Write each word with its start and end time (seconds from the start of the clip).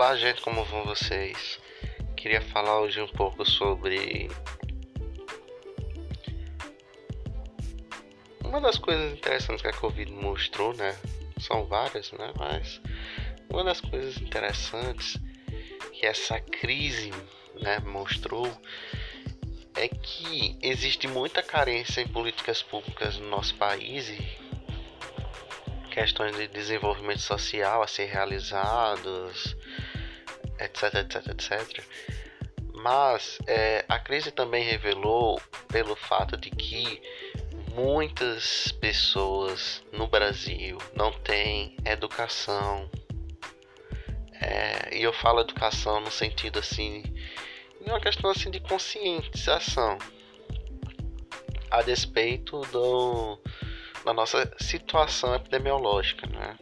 Olá, 0.00 0.16
gente, 0.16 0.40
como 0.40 0.64
vão 0.64 0.82
vocês? 0.86 1.60
Queria 2.16 2.40
falar 2.40 2.80
hoje 2.80 3.02
um 3.02 3.06
pouco 3.06 3.44
sobre 3.44 4.30
uma 8.42 8.62
das 8.62 8.78
coisas 8.78 9.12
interessantes 9.12 9.60
que 9.60 9.68
a 9.68 9.74
Covid 9.74 10.10
mostrou, 10.10 10.72
né? 10.72 10.98
São 11.38 11.66
várias, 11.66 12.12
né? 12.12 12.32
Mas 12.38 12.80
uma 13.50 13.62
das 13.62 13.82
coisas 13.82 14.16
interessantes 14.16 15.18
que 15.92 16.06
essa 16.06 16.40
crise, 16.40 17.10
né, 17.60 17.78
mostrou 17.80 18.50
é 19.76 19.86
que 19.86 20.58
existe 20.62 21.06
muita 21.08 21.42
carência 21.42 22.00
em 22.00 22.08
políticas 22.08 22.62
públicas 22.62 23.18
no 23.18 23.28
nosso 23.28 23.54
país 23.56 24.08
e 24.08 24.40
questões 25.90 26.34
de 26.34 26.48
desenvolvimento 26.48 27.20
social 27.20 27.82
a 27.82 27.86
ser 27.86 28.06
realizados, 28.06 29.59
etc, 30.64 30.94
etc, 30.94 31.26
etc. 31.28 31.84
Mas 32.74 33.38
é, 33.46 33.84
a 33.88 33.98
crise 33.98 34.30
também 34.30 34.64
revelou 34.64 35.40
pelo 35.68 35.94
fato 35.94 36.36
de 36.36 36.50
que 36.50 37.02
muitas 37.74 38.72
pessoas 38.72 39.82
no 39.92 40.06
Brasil 40.06 40.78
não 40.94 41.12
têm 41.12 41.76
educação. 41.84 42.90
É, 44.40 44.96
e 44.96 45.02
eu 45.02 45.12
falo 45.12 45.40
educação 45.40 46.00
no 46.00 46.10
sentido 46.10 46.58
assim, 46.58 47.02
em 47.80 47.90
uma 47.90 48.00
questão 48.00 48.30
assim 48.30 48.50
de 48.50 48.60
conscientização 48.60 49.98
a 51.70 51.82
despeito 51.82 52.60
do, 52.72 53.38
da 54.04 54.12
nossa 54.12 54.50
situação 54.58 55.34
epidemiológica, 55.34 56.26
né? 56.26 56.56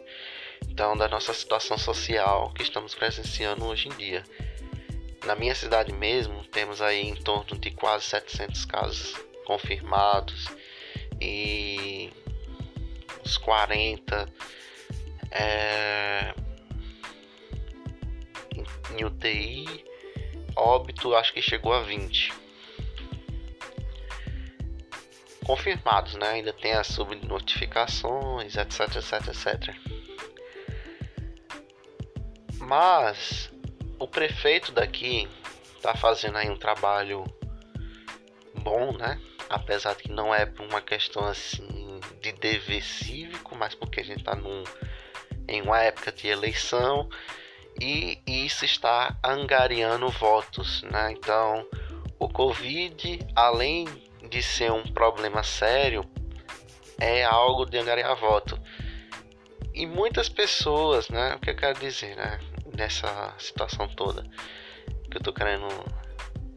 Da 0.79 1.09
nossa 1.09 1.35
situação 1.35 1.77
social 1.77 2.53
que 2.53 2.63
estamos 2.63 2.95
presenciando 2.95 3.65
hoje 3.65 3.89
em 3.89 3.97
dia. 3.97 4.23
Na 5.27 5.35
minha 5.35 5.53
cidade 5.53 5.93
mesmo, 5.93 6.45
temos 6.45 6.81
aí 6.81 7.01
em 7.01 7.17
torno 7.17 7.59
de 7.59 7.73
quase 7.73 8.05
700 8.05 8.65
casos 8.65 9.13
confirmados 9.45 10.47
e 11.21 12.13
uns 13.27 13.37
40 13.39 14.33
é, 15.33 16.33
em 18.97 19.05
UTI, 19.05 19.85
óbito 20.55 21.13
acho 21.17 21.33
que 21.33 21.43
chegou 21.43 21.73
a 21.73 21.83
20 21.83 22.33
confirmados, 25.45 26.15
né? 26.15 26.29
Ainda 26.29 26.53
tem 26.53 26.75
as 26.75 26.87
subnotificações, 26.87 28.57
etc, 28.57 28.95
etc, 28.95 29.27
etc. 29.27 30.08
Mas 32.69 33.51
o 33.99 34.07
prefeito 34.07 34.73
daqui 34.73 35.27
tá 35.81 35.95
fazendo 35.95 36.37
aí 36.37 36.51
um 36.51 36.57
trabalho 36.57 37.25
bom, 38.57 38.93
né? 38.93 39.19
Apesar 39.49 39.95
de 39.95 40.03
que 40.03 40.13
não 40.13 40.35
é 40.35 40.47
uma 40.59 40.83
questão 40.83 41.25
assim 41.25 41.99
de 42.21 42.31
dever 42.33 42.83
cívico, 42.85 43.57
mas 43.57 43.75
porque 43.75 44.01
a 44.01 44.05
gente 44.05 44.23
tá 44.23 44.35
num, 44.35 44.65
em 45.49 45.63
uma 45.63 45.81
época 45.81 46.13
de 46.13 46.29
eleição 46.29 47.09
e 47.81 48.21
isso 48.27 48.67
está 48.67 49.17
angariando 49.25 50.11
votos, 50.11 50.83
né? 50.83 51.13
Então, 51.13 51.67
o 52.19 52.29
Covid, 52.29 53.27
além 53.35 53.87
de 54.29 54.43
ser 54.43 54.71
um 54.73 54.83
problema 54.83 55.43
sério, 55.43 56.05
é 57.01 57.25
algo 57.25 57.65
de 57.65 57.79
angariar 57.79 58.15
voto. 58.15 58.61
E 59.73 59.87
muitas 59.87 60.29
pessoas, 60.29 61.09
né? 61.09 61.35
O 61.35 61.39
que 61.39 61.49
eu 61.49 61.57
quero 61.57 61.79
dizer, 61.79 62.15
né? 62.15 62.39
Nessa 62.79 63.35
situação 63.41 63.89
toda 63.89 64.23
que 65.11 65.17
eu 65.17 65.21
tô 65.21 65.33
querendo 65.33 65.67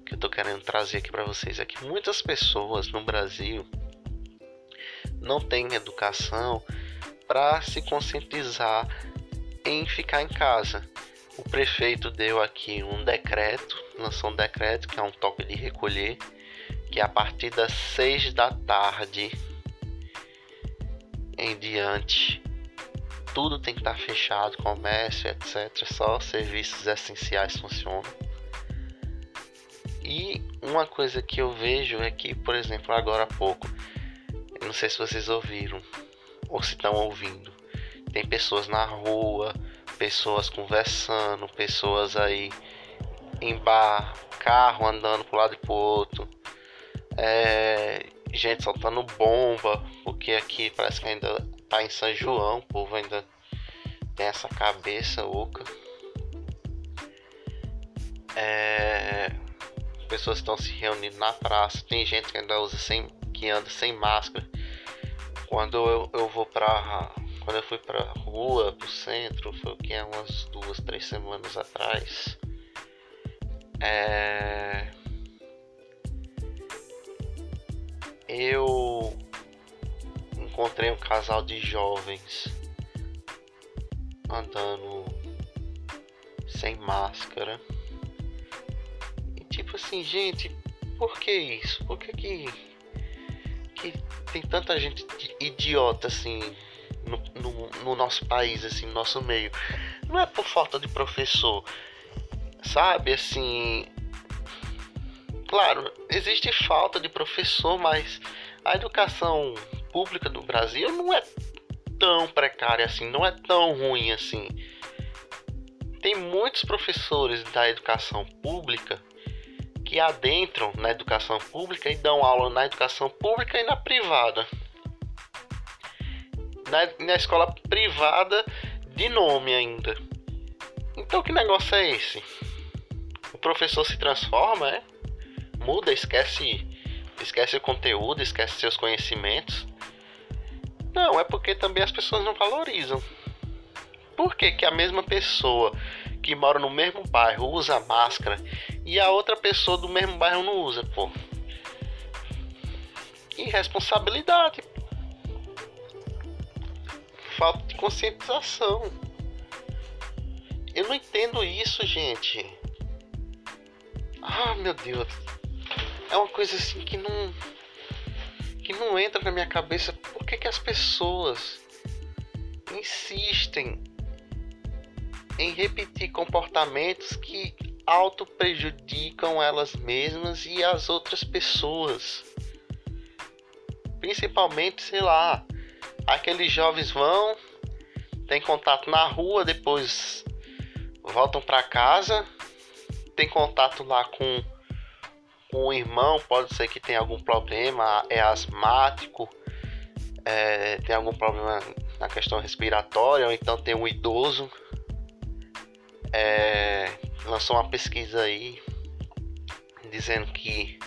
que 0.05 0.13
eu 0.13 0.19
tô 0.19 0.29
querendo 0.29 0.61
trazer 0.61 0.99
aqui 0.99 1.11
para 1.11 1.23
vocês 1.23 1.57
é 1.57 1.65
que 1.65 1.83
muitas 1.83 2.21
pessoas 2.21 2.89
no 2.89 3.03
Brasil 3.03 3.65
não 5.19 5.39
têm 5.39 5.73
educação 5.73 6.63
para 7.27 7.59
se 7.63 7.81
conscientizar 7.81 8.87
em 9.65 9.87
ficar 9.87 10.21
em 10.21 10.27
casa. 10.27 10.87
O 11.39 11.43
prefeito 11.49 12.11
deu 12.11 12.39
aqui 12.39 12.83
um 12.83 13.03
decreto, 13.03 13.75
lançou 13.97 14.29
um 14.29 14.35
decreto 14.35 14.87
que 14.87 14.99
é 14.99 15.03
um 15.03 15.11
toque 15.11 15.43
de 15.43 15.55
recolher 15.55 16.19
que 16.91 17.01
a 17.01 17.09
partir 17.09 17.49
das 17.49 17.73
seis 17.73 18.31
da 18.31 18.51
tarde 18.51 19.31
em 21.35 21.57
diante 21.57 22.43
tudo 23.33 23.59
tem 23.59 23.73
que 23.73 23.81
estar 23.81 23.97
fechado, 23.97 24.57
comércio, 24.57 25.29
etc. 25.29 25.85
Só 25.85 26.19
serviços 26.19 26.87
essenciais 26.87 27.57
funcionam. 27.57 28.03
E 30.03 30.41
uma 30.61 30.85
coisa 30.85 31.21
que 31.21 31.41
eu 31.41 31.51
vejo 31.51 31.97
é 31.97 32.11
que, 32.11 32.33
por 32.35 32.55
exemplo, 32.55 32.93
agora 32.93 33.23
há 33.23 33.27
pouco, 33.27 33.67
não 34.61 34.73
sei 34.73 34.89
se 34.89 34.97
vocês 34.97 35.29
ouviram 35.29 35.81
ou 36.49 36.61
se 36.61 36.73
estão 36.73 36.93
ouvindo, 36.93 37.51
tem 38.11 38.25
pessoas 38.25 38.67
na 38.67 38.83
rua, 38.83 39.53
pessoas 39.97 40.49
conversando, 40.49 41.47
pessoas 41.49 42.17
aí 42.17 42.51
em 43.39 43.55
bar, 43.57 44.13
carro 44.39 44.87
andando 44.87 45.23
para 45.23 45.39
lado 45.39 45.53
e 45.53 45.57
pro 45.57 45.73
outro 45.73 46.27
é, 47.17 48.05
gente 48.33 48.63
soltando 48.63 49.03
bomba, 49.17 49.83
porque 50.03 50.33
aqui 50.33 50.69
parece 50.71 51.01
que 51.01 51.07
ainda 51.07 51.45
tá 51.71 51.81
em 51.81 51.89
São 51.89 52.13
João, 52.13 52.57
o 52.57 52.61
povo 52.63 52.93
ainda 52.93 53.23
tem 54.13 54.25
essa 54.25 54.49
cabeça 54.49 55.25
oca. 55.25 55.63
É, 58.35 59.31
pessoas 60.09 60.39
estão 60.39 60.57
se 60.57 60.69
reunindo 60.73 61.17
na 61.17 61.31
praça, 61.31 61.81
tem 61.87 62.05
gente 62.05 62.29
que 62.29 62.37
ainda 62.37 62.59
usa 62.59 62.77
sem, 62.77 63.07
que 63.33 63.49
anda 63.49 63.69
sem 63.69 63.93
máscara. 63.93 64.45
Quando 65.47 65.77
eu, 65.77 66.09
eu 66.13 66.27
vou 66.27 66.45
pra. 66.45 67.09
Quando 67.39 67.55
eu 67.55 67.63
fui 67.63 67.77
pra 67.77 68.03
rua, 68.17 68.73
pro 68.73 68.87
centro, 68.89 69.53
foi 69.53 69.71
o 69.71 69.77
que 69.77 69.93
é 69.93 70.03
umas 70.03 70.45
duas, 70.45 70.77
três 70.81 71.05
semanas 71.05 71.55
atrás. 71.57 72.37
É 73.79 74.91
eu 78.31 78.65
encontrei 80.61 80.91
um 80.91 80.95
casal 80.95 81.41
de 81.41 81.59
jovens 81.59 82.47
andando 84.29 85.05
sem 86.47 86.75
máscara. 86.75 87.59
E 89.35 89.43
tipo 89.45 89.75
assim, 89.75 90.03
gente, 90.03 90.55
por 90.99 91.19
que 91.19 91.31
isso? 91.31 91.83
Por 91.85 91.97
que 91.97 92.11
que, 92.13 92.45
que 93.73 93.93
tem 94.31 94.43
tanta 94.43 94.79
gente 94.79 95.03
idiota 95.39 96.07
assim 96.07 96.39
no, 97.07 97.17
no, 97.41 97.69
no 97.83 97.95
nosso 97.95 98.23
país, 98.27 98.63
assim, 98.63 98.85
no 98.85 98.93
nosso 98.93 99.19
meio? 99.19 99.51
Não 100.07 100.19
é 100.19 100.27
por 100.27 100.45
falta 100.45 100.79
de 100.79 100.87
professor, 100.87 101.65
sabe? 102.61 103.13
Assim, 103.13 103.87
Claro, 105.47 105.91
existe 106.09 106.49
falta 106.65 106.97
de 106.97 107.09
professor, 107.09 107.77
mas 107.77 108.21
a 108.63 108.75
educação 108.75 109.53
pública 109.91 110.29
do 110.29 110.41
Brasil 110.41 110.91
não 110.91 111.13
é 111.13 111.21
tão 111.99 112.27
precária 112.27 112.85
assim, 112.85 113.09
não 113.09 113.25
é 113.25 113.31
tão 113.31 113.73
ruim 113.73 114.11
assim. 114.11 114.47
Tem 116.01 116.15
muitos 116.15 116.63
professores 116.63 117.43
da 117.51 117.69
educação 117.69 118.25
pública 118.41 118.99
que 119.85 119.99
adentram 119.99 120.71
na 120.77 120.89
educação 120.89 121.37
pública 121.37 121.89
e 121.89 121.95
dão 121.95 122.23
aula 122.23 122.49
na 122.49 122.65
educação 122.65 123.09
pública 123.09 123.59
e 123.59 123.63
na 123.63 123.75
privada. 123.75 124.47
Na, 126.69 127.05
na 127.05 127.15
escola 127.15 127.53
privada 127.69 128.43
de 128.95 129.09
nome 129.09 129.53
ainda. 129.53 129.95
Então 130.97 131.21
que 131.21 131.31
negócio 131.31 131.75
é 131.75 131.91
esse? 131.91 132.23
O 133.33 133.37
professor 133.37 133.85
se 133.85 133.97
transforma, 133.97 134.69
é? 134.69 134.81
muda, 135.65 135.91
esquece, 135.91 136.67
esquece 137.21 137.57
o 137.57 137.61
conteúdo, 137.61 138.21
esquece 138.21 138.59
seus 138.59 138.77
conhecimentos. 138.77 139.67
Não, 140.93 141.19
é 141.19 141.23
porque 141.23 141.55
também 141.55 141.83
as 141.83 141.91
pessoas 141.91 142.23
não 142.23 142.33
valorizam. 142.33 143.01
Por 144.15 144.35
que, 144.35 144.51
que 144.51 144.65
a 144.65 144.71
mesma 144.71 145.03
pessoa 145.03 145.71
que 146.21 146.35
mora 146.35 146.59
no 146.59 146.69
mesmo 146.69 147.03
bairro 147.07 147.47
usa 147.47 147.79
máscara 147.81 148.37
e 148.85 148.99
a 148.99 149.09
outra 149.09 149.35
pessoa 149.35 149.77
do 149.77 149.89
mesmo 149.89 150.17
bairro 150.17 150.43
não 150.43 150.57
usa, 150.57 150.83
pô? 150.93 151.09
Irresponsabilidade. 153.37 154.61
Falta 157.37 157.59
de 157.65 157.75
conscientização. 157.75 158.83
Eu 160.75 160.87
não 160.87 160.95
entendo 160.95 161.43
isso, 161.43 161.85
gente. 161.85 162.45
Ah, 164.21 164.53
meu 164.55 164.73
Deus 164.73 165.07
é 166.11 166.17
uma 166.17 166.27
coisa 166.27 166.55
assim 166.57 166.81
que 166.81 166.97
não 166.97 167.33
que 168.71 168.79
não 168.79 168.97
entra 168.97 169.21
na 169.21 169.31
minha 169.31 169.45
cabeça 169.45 169.91
por 169.91 170.25
que, 170.25 170.37
que 170.37 170.47
as 170.47 170.57
pessoas 170.57 171.59
insistem 172.79 173.83
em 175.37 175.51
repetir 175.53 176.09
comportamentos 176.11 177.15
que 177.17 177.53
auto 177.85 178.25
prejudicam 178.25 179.41
elas 179.41 179.75
mesmas 179.75 180.45
e 180.45 180.63
as 180.63 180.89
outras 180.89 181.23
pessoas. 181.23 182.23
Principalmente, 183.99 184.81
sei 184.81 185.01
lá, 185.01 185.45
aqueles 186.07 186.51
jovens 186.51 186.91
vão, 186.91 187.35
tem 188.27 188.39
contato 188.39 188.89
na 188.89 189.05
rua, 189.07 189.43
depois 189.43 190.23
voltam 191.03 191.41
para 191.41 191.61
casa, 191.63 192.25
tem 193.15 193.27
contato 193.27 193.83
lá 193.83 194.05
com, 194.05 194.43
com 194.43 194.50
o 195.53 195.73
irmão, 195.73 196.19
pode 196.27 196.53
ser 196.55 196.67
que 196.67 196.79
tenha 196.79 196.99
algum 196.99 197.19
problema, 197.19 198.03
é 198.09 198.19
asmático, 198.19 199.29
é, 200.25 200.77
tem 200.77 200.95
algum 200.95 201.13
problema 201.13 201.59
na 201.99 202.07
questão 202.07 202.39
respiratória, 202.39 203.25
ou 203.25 203.31
então 203.31 203.57
tem 203.57 203.75
um 203.75 203.87
idoso. 203.87 204.49
É, 206.13 206.89
lançou 207.25 207.55
uma 207.55 207.69
pesquisa 207.69 208.21
aí 208.21 208.61
dizendo 209.89 210.31
que 210.31 210.79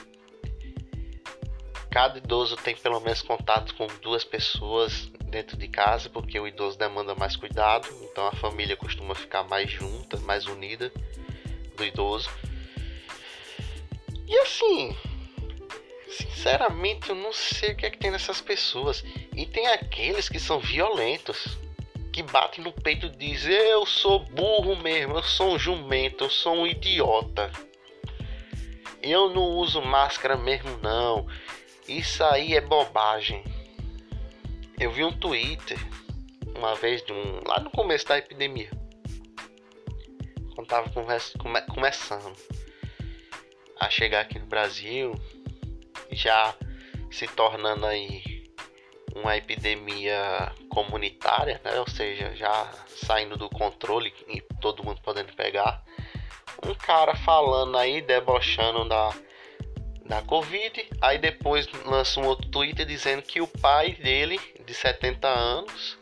cada 1.91 2.19
idoso 2.19 2.57
tem 2.57 2.75
pelo 2.75 3.01
menos 3.01 3.23
contato 3.23 3.75
com 3.77 3.87
duas 4.03 4.25
pessoas 4.25 5.11
dentro 5.27 5.57
de 5.57 5.69
casa, 5.69 6.11
porque 6.11 6.39
o 6.41 6.47
idoso 6.47 6.79
demanda 6.79 7.15
mais 7.15 7.37
cuidado, 7.37 7.89
então 8.03 8.27
a 8.27 8.33
família 8.33 8.77
costuma 8.77 9.15
ficar 9.15 9.45
mais 9.45 9.71
junta, 9.71 10.17
mais 10.19 10.47
unida 10.47 10.93
do 11.77 11.85
idoso. 11.85 12.29
E 14.26 14.38
assim, 14.38 14.97
sinceramente 16.09 17.11
eu 17.11 17.15
não 17.15 17.32
sei 17.32 17.73
o 17.73 17.76
que 17.76 17.87
é 17.87 17.91
que 17.91 17.99
tem 17.99 18.11
nessas 18.11 18.41
pessoas. 18.41 19.05
E 19.35 19.47
tem 19.47 19.67
aqueles 19.67 20.29
que 20.29 20.38
são 20.38 20.59
violentos, 20.59 21.59
que 22.12 22.23
batem 22.23 22.65
no 22.65 22.73
peito 22.73 23.06
e 23.06 23.11
dizem: 23.11 23.53
Eu 23.53 23.85
sou 23.85 24.21
burro 24.21 24.76
mesmo, 24.76 25.17
eu 25.17 25.23
sou 25.23 25.55
um 25.55 25.59
jumento, 25.59 26.25
eu 26.25 26.31
sou 26.31 26.55
um 26.55 26.67
idiota. 26.67 27.50
Eu 29.03 29.29
não 29.29 29.43
uso 29.43 29.82
máscara 29.82 30.37
mesmo, 30.37 30.79
não. 30.79 31.27
Isso 31.87 32.25
aí 32.25 32.55
é 32.55 32.61
bobagem. 32.61 33.44
Eu 34.81 34.91
vi 34.91 35.05
um 35.05 35.12
Twitter 35.12 35.79
uma 36.56 36.75
vez 36.75 37.05
de 37.05 37.12
um 37.12 37.41
lá 37.47 37.61
no 37.61 37.70
começo 37.70 38.06
da 38.06 38.17
epidemia. 38.17 38.70
Quando 40.55 40.69
tava 40.69 40.88
come, 40.91 41.61
começando 41.62 42.35
a 43.79 43.91
chegar 43.91 44.21
aqui 44.21 44.38
no 44.38 44.47
Brasil, 44.47 45.15
já 46.11 46.55
se 47.11 47.26
tornando 47.29 47.87
aí 47.87 48.44
uma 49.15 49.37
epidemia 49.37 50.53
comunitária, 50.69 51.61
né? 51.65 51.79
Ou 51.79 51.88
seja, 51.88 52.35
já 52.35 52.71
saindo 52.88 53.37
do 53.37 53.49
controle 53.49 54.12
e 54.29 54.41
todo 54.61 54.82
mundo 54.82 55.00
podendo 55.03 55.32
pegar. 55.35 55.85
Um 56.67 56.75
cara 56.75 57.15
falando 57.15 57.76
aí, 57.76 58.00
debochando 58.00 58.88
da 58.88 59.11
da 60.05 60.23
Covid. 60.23 60.87
Aí 61.00 61.19
depois 61.19 61.67
lança 61.85 62.20
um 62.20 62.27
outro 62.27 62.49
Twitter 62.50 62.87
dizendo 62.87 63.23
que 63.23 63.41
o 63.41 63.47
pai 63.47 63.93
dele, 63.93 64.38
de 64.65 64.75
70 64.75 65.27
anos, 65.27 65.99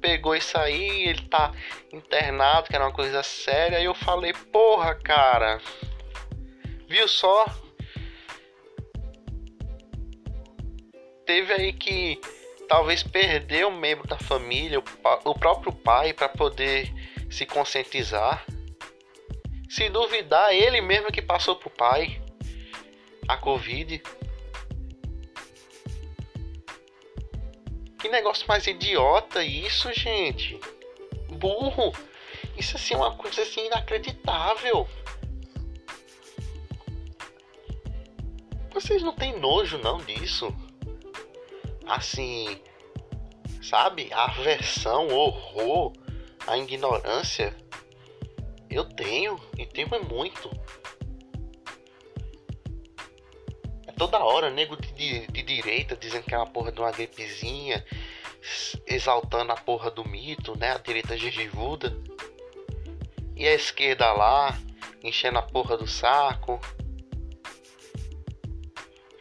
pegou 0.00 0.34
isso 0.34 0.58
aí, 0.58 1.08
ele 1.08 1.22
tá 1.22 1.52
internado, 1.92 2.68
que 2.68 2.74
era 2.74 2.84
uma 2.84 2.92
coisa 2.92 3.22
séria. 3.22 3.80
E 3.80 3.84
eu 3.84 3.94
falei, 3.94 4.32
porra, 4.52 4.94
cara, 4.94 5.60
viu 6.88 7.08
só? 7.08 7.46
Teve 11.26 11.52
aí 11.52 11.72
que 11.72 12.20
talvez 12.68 13.02
perder 13.02 13.66
um 13.66 13.76
membro 13.76 14.06
da 14.06 14.18
família, 14.18 14.82
o 15.24 15.34
próprio 15.34 15.72
pai, 15.72 16.12
para 16.12 16.28
poder 16.28 16.92
se 17.30 17.46
conscientizar. 17.46 18.44
Se 19.68 19.88
duvidar, 19.88 20.54
ele 20.54 20.80
mesmo 20.80 21.10
que 21.10 21.22
passou 21.22 21.56
pro 21.56 21.70
pai 21.70 22.22
a 23.26 23.36
Covid. 23.36 24.02
Que 27.98 28.08
negócio 28.08 28.46
mais 28.46 28.66
idiota 28.66 29.42
isso, 29.42 29.92
gente. 29.92 30.60
Burro. 31.30 31.92
Isso 32.56 32.76
assim 32.76 32.94
é 32.94 32.96
uma 32.98 33.16
coisa 33.16 33.42
assim 33.42 33.66
inacreditável. 33.66 34.86
Vocês 38.74 39.02
não 39.02 39.14
têm 39.14 39.38
nojo 39.38 39.78
não 39.78 39.98
disso? 39.98 40.52
Assim, 41.86 42.60
sabe? 43.62 44.12
A 44.12 44.24
aversão, 44.24 45.06
o 45.06 45.14
horror, 45.14 45.92
a 46.44 46.58
ignorância. 46.58 47.56
Eu 48.68 48.84
tenho 48.84 49.38
e 49.56 49.64
tenho 49.64 49.88
muito. 50.10 50.50
toda 53.96 54.18
hora, 54.18 54.50
nego 54.50 54.76
de, 54.76 55.28
de, 55.28 55.42
direita 55.42 55.96
dizendo 55.96 56.24
que 56.24 56.34
é 56.34 56.36
uma 56.36 56.50
porra 56.50 56.72
de 56.72 56.80
uma 56.80 56.90
gripezinha, 56.90 57.84
exaltando 58.88 59.52
a 59.52 59.56
porra 59.56 59.88
do 59.88 60.04
mito, 60.04 60.58
né? 60.58 60.72
A 60.72 60.78
direita 60.78 61.16
gengivuda. 61.16 61.96
E 63.36 63.46
a 63.46 63.54
esquerda 63.54 64.12
lá, 64.12 64.58
enchendo 65.00 65.38
a 65.38 65.42
porra 65.42 65.76
do 65.76 65.86
saco. 65.86 66.60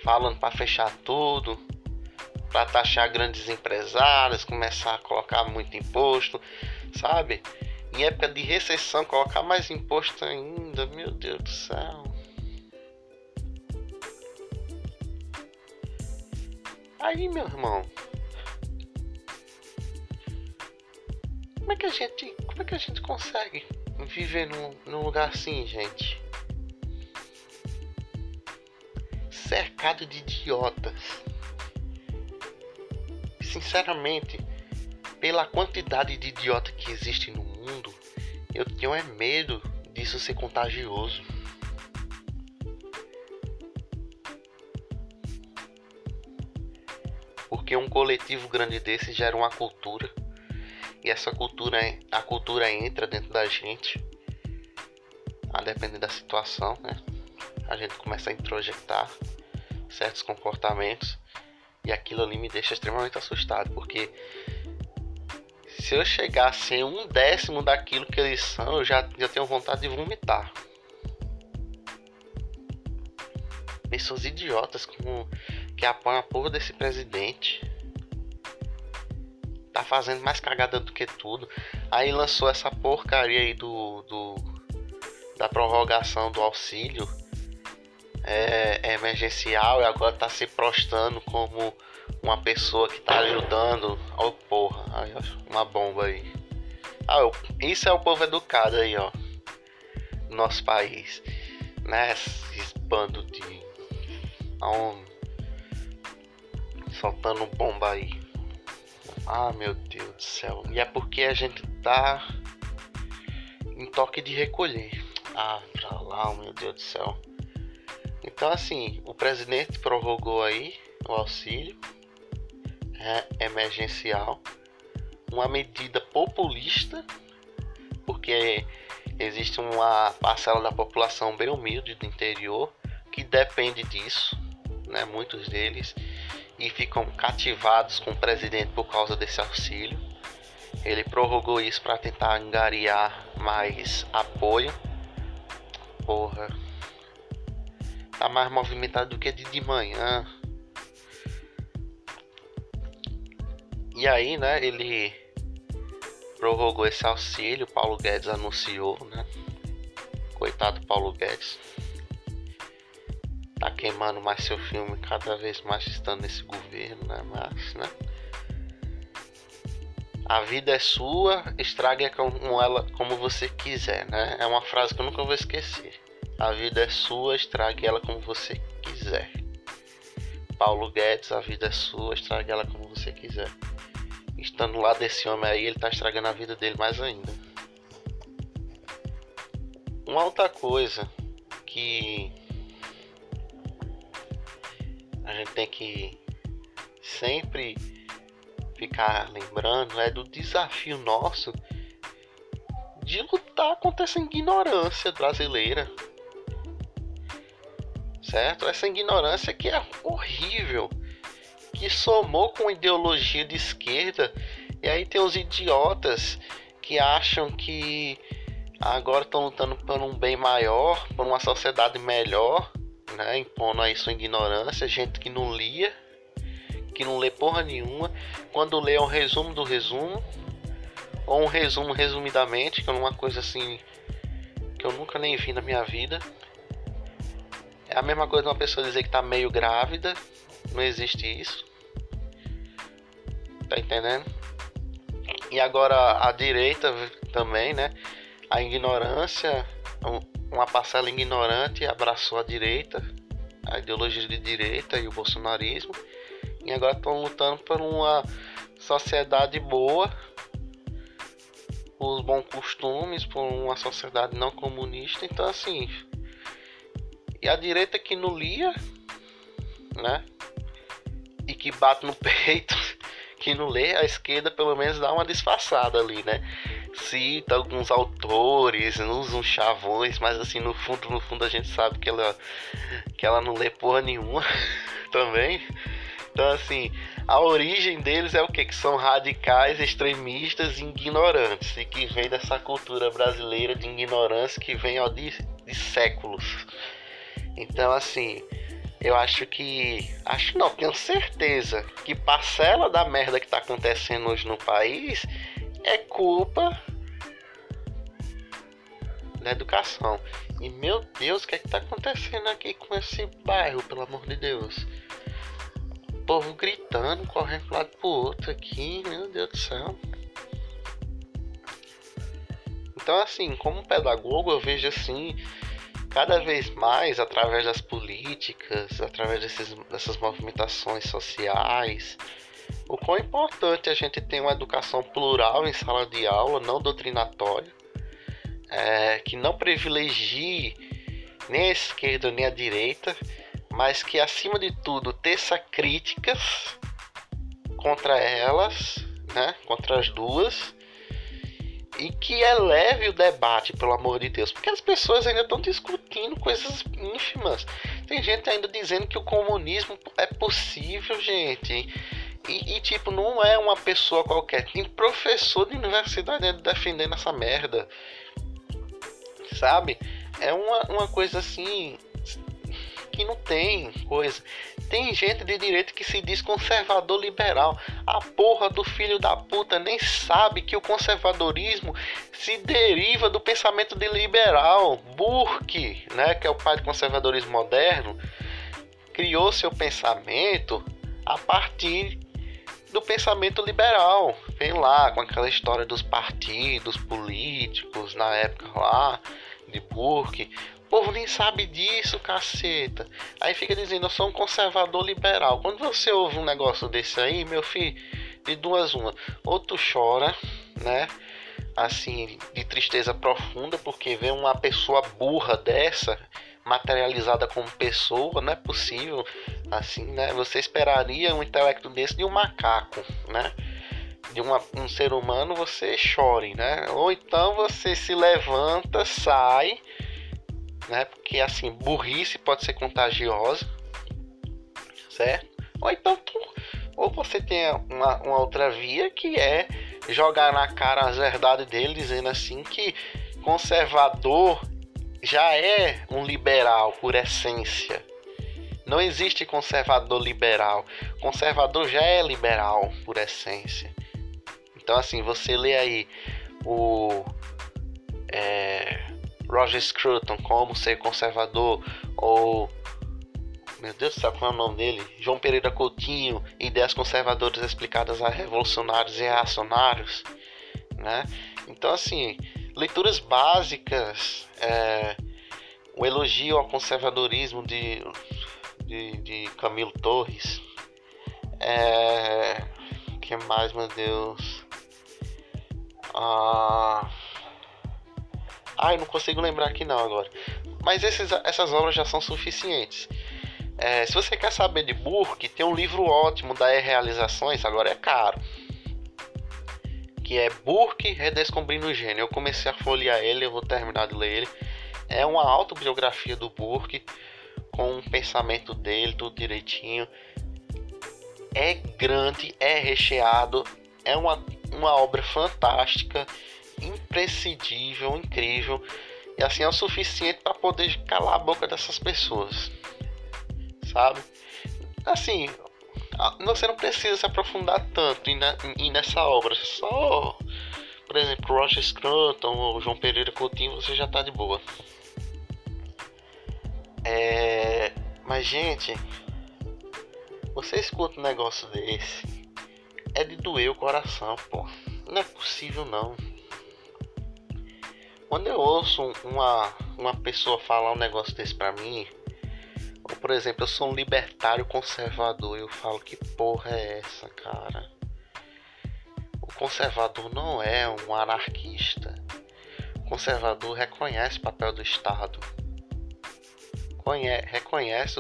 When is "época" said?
8.04-8.28, 398.36-398.80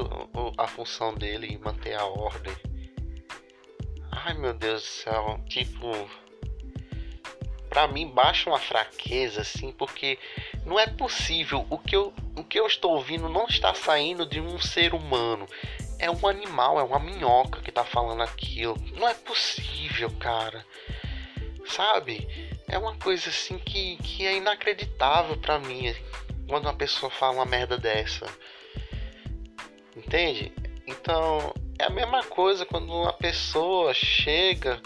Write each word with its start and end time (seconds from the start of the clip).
a 0.60 0.68
função 0.68 1.16
dele 1.16 1.48
em 1.48 1.58
manter 1.58 1.96
a 1.96 2.06
ordem 2.06 2.56
Ai 4.12 4.36
meu 4.36 4.54
Deus 4.54 4.84
do 4.84 4.88
céu, 4.88 5.44
tipo. 5.50 5.88
Pra 7.74 7.88
mim 7.88 8.08
baixa 8.08 8.52
uma 8.52 8.60
fraqueza, 8.60 9.42
assim, 9.42 9.72
porque 9.72 10.20
não 10.64 10.80
é 10.80 10.86
possível. 10.86 11.66
O 11.72 11.80
que, 11.80 11.96
eu, 11.96 12.14
o 12.38 12.44
que 12.44 12.60
eu 12.60 12.68
estou 12.68 12.92
ouvindo 12.92 13.28
não 13.28 13.48
está 13.48 13.74
saindo 13.74 14.28
de 14.28 14.40
um 14.40 14.60
ser 14.60 14.94
humano. 14.94 15.48
É 15.98 16.08
um 16.08 16.28
animal, 16.28 16.80
é 16.80 16.84
uma 16.84 17.00
minhoca 17.00 17.62
que 17.62 17.72
tá 17.72 17.84
falando 17.84 18.22
aquilo. 18.22 18.78
Não 18.96 19.10
é 19.10 19.16
possível, 19.16 20.12
cara. 20.20 20.64
Sabe? 21.66 22.28
É 22.68 22.78
uma 22.78 22.96
coisa 22.98 23.30
assim 23.30 23.58
que, 23.58 23.98
que 23.98 24.24
é 24.28 24.38
inacreditável 24.38 25.36
para 25.38 25.58
mim 25.58 25.96
quando 26.48 26.66
uma 26.66 26.76
pessoa 26.76 27.10
fala 27.10 27.38
uma 27.38 27.46
merda 27.46 27.76
dessa. 27.76 28.28
Entende? 29.98 30.54
Então, 30.86 31.52
é 31.80 31.86
a 31.86 31.90
mesma 31.90 32.22
coisa 32.22 32.68
quando 32.68 32.94
uma 32.94 33.14
pessoa 33.14 33.96
chega 33.96 34.80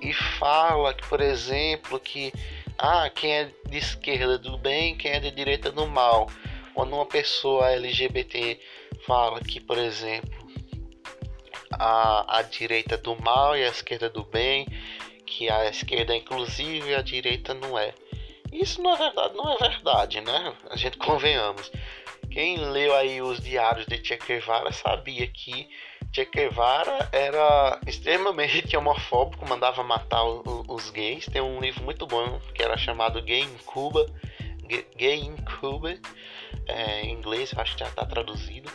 e 0.00 0.12
fala 0.12 0.94
que, 0.94 1.06
por 1.08 1.20
exemplo, 1.20 1.98
que 2.00 2.32
ah, 2.78 3.10
quem 3.10 3.32
é 3.32 3.50
de 3.68 3.78
esquerda 3.78 4.38
do 4.38 4.56
bem, 4.56 4.96
quem 4.96 5.12
é 5.12 5.20
de 5.20 5.30
direita 5.30 5.70
do 5.70 5.86
mal. 5.86 6.28
Quando 6.74 6.94
uma 6.94 7.06
pessoa 7.06 7.70
LGBT 7.70 8.58
fala 9.06 9.40
que, 9.40 9.60
por 9.60 9.76
exemplo, 9.76 10.30
a, 11.72 12.38
a 12.38 12.42
direita 12.42 12.96
do 12.96 13.20
mal 13.20 13.56
e 13.56 13.64
a 13.64 13.68
esquerda 13.68 14.08
do 14.08 14.24
bem, 14.24 14.66
que 15.26 15.50
a 15.50 15.68
esquerda 15.68 16.14
é 16.14 16.16
inclusive 16.16 16.90
e 16.90 16.94
a 16.94 17.02
direita 17.02 17.54
não 17.54 17.78
é. 17.78 17.94
Isso 18.52 18.82
não 18.82 18.94
é 18.94 18.96
verdade, 18.96 19.34
não 19.36 19.52
é 19.52 19.56
verdade, 19.56 20.20
né? 20.20 20.54
A 20.70 20.76
gente 20.76 20.96
convenhamos. 20.98 21.70
Quem 22.30 22.58
leu 22.58 22.94
aí 22.94 23.20
os 23.20 23.40
diários 23.40 23.86
de 23.86 24.02
Che 24.02 24.16
Guevara 24.16 24.72
sabia 24.72 25.26
que 25.26 25.68
Che 26.12 26.24
Guevara 26.24 27.08
era 27.12 27.78
extremamente 27.86 28.74
homofóbico, 28.76 29.48
mandava 29.48 29.82
matar 29.84 30.24
o, 30.24 30.64
os 30.68 30.90
gays. 30.90 31.26
Tem 31.26 31.40
um 31.40 31.60
livro 31.60 31.84
muito 31.84 32.06
bom 32.06 32.40
que 32.52 32.62
era 32.62 32.76
chamado 32.76 33.22
Gay 33.22 33.42
in 33.42 33.58
Cuba, 33.64 34.06
Gay 34.96 35.20
in 35.20 35.36
Cuba, 35.60 35.96
é, 36.66 37.02
em 37.02 37.12
inglês, 37.12 37.52
acho 37.56 37.74
que 37.74 37.80
já 37.80 37.88
está 37.88 38.04
traduzido, 38.04 38.70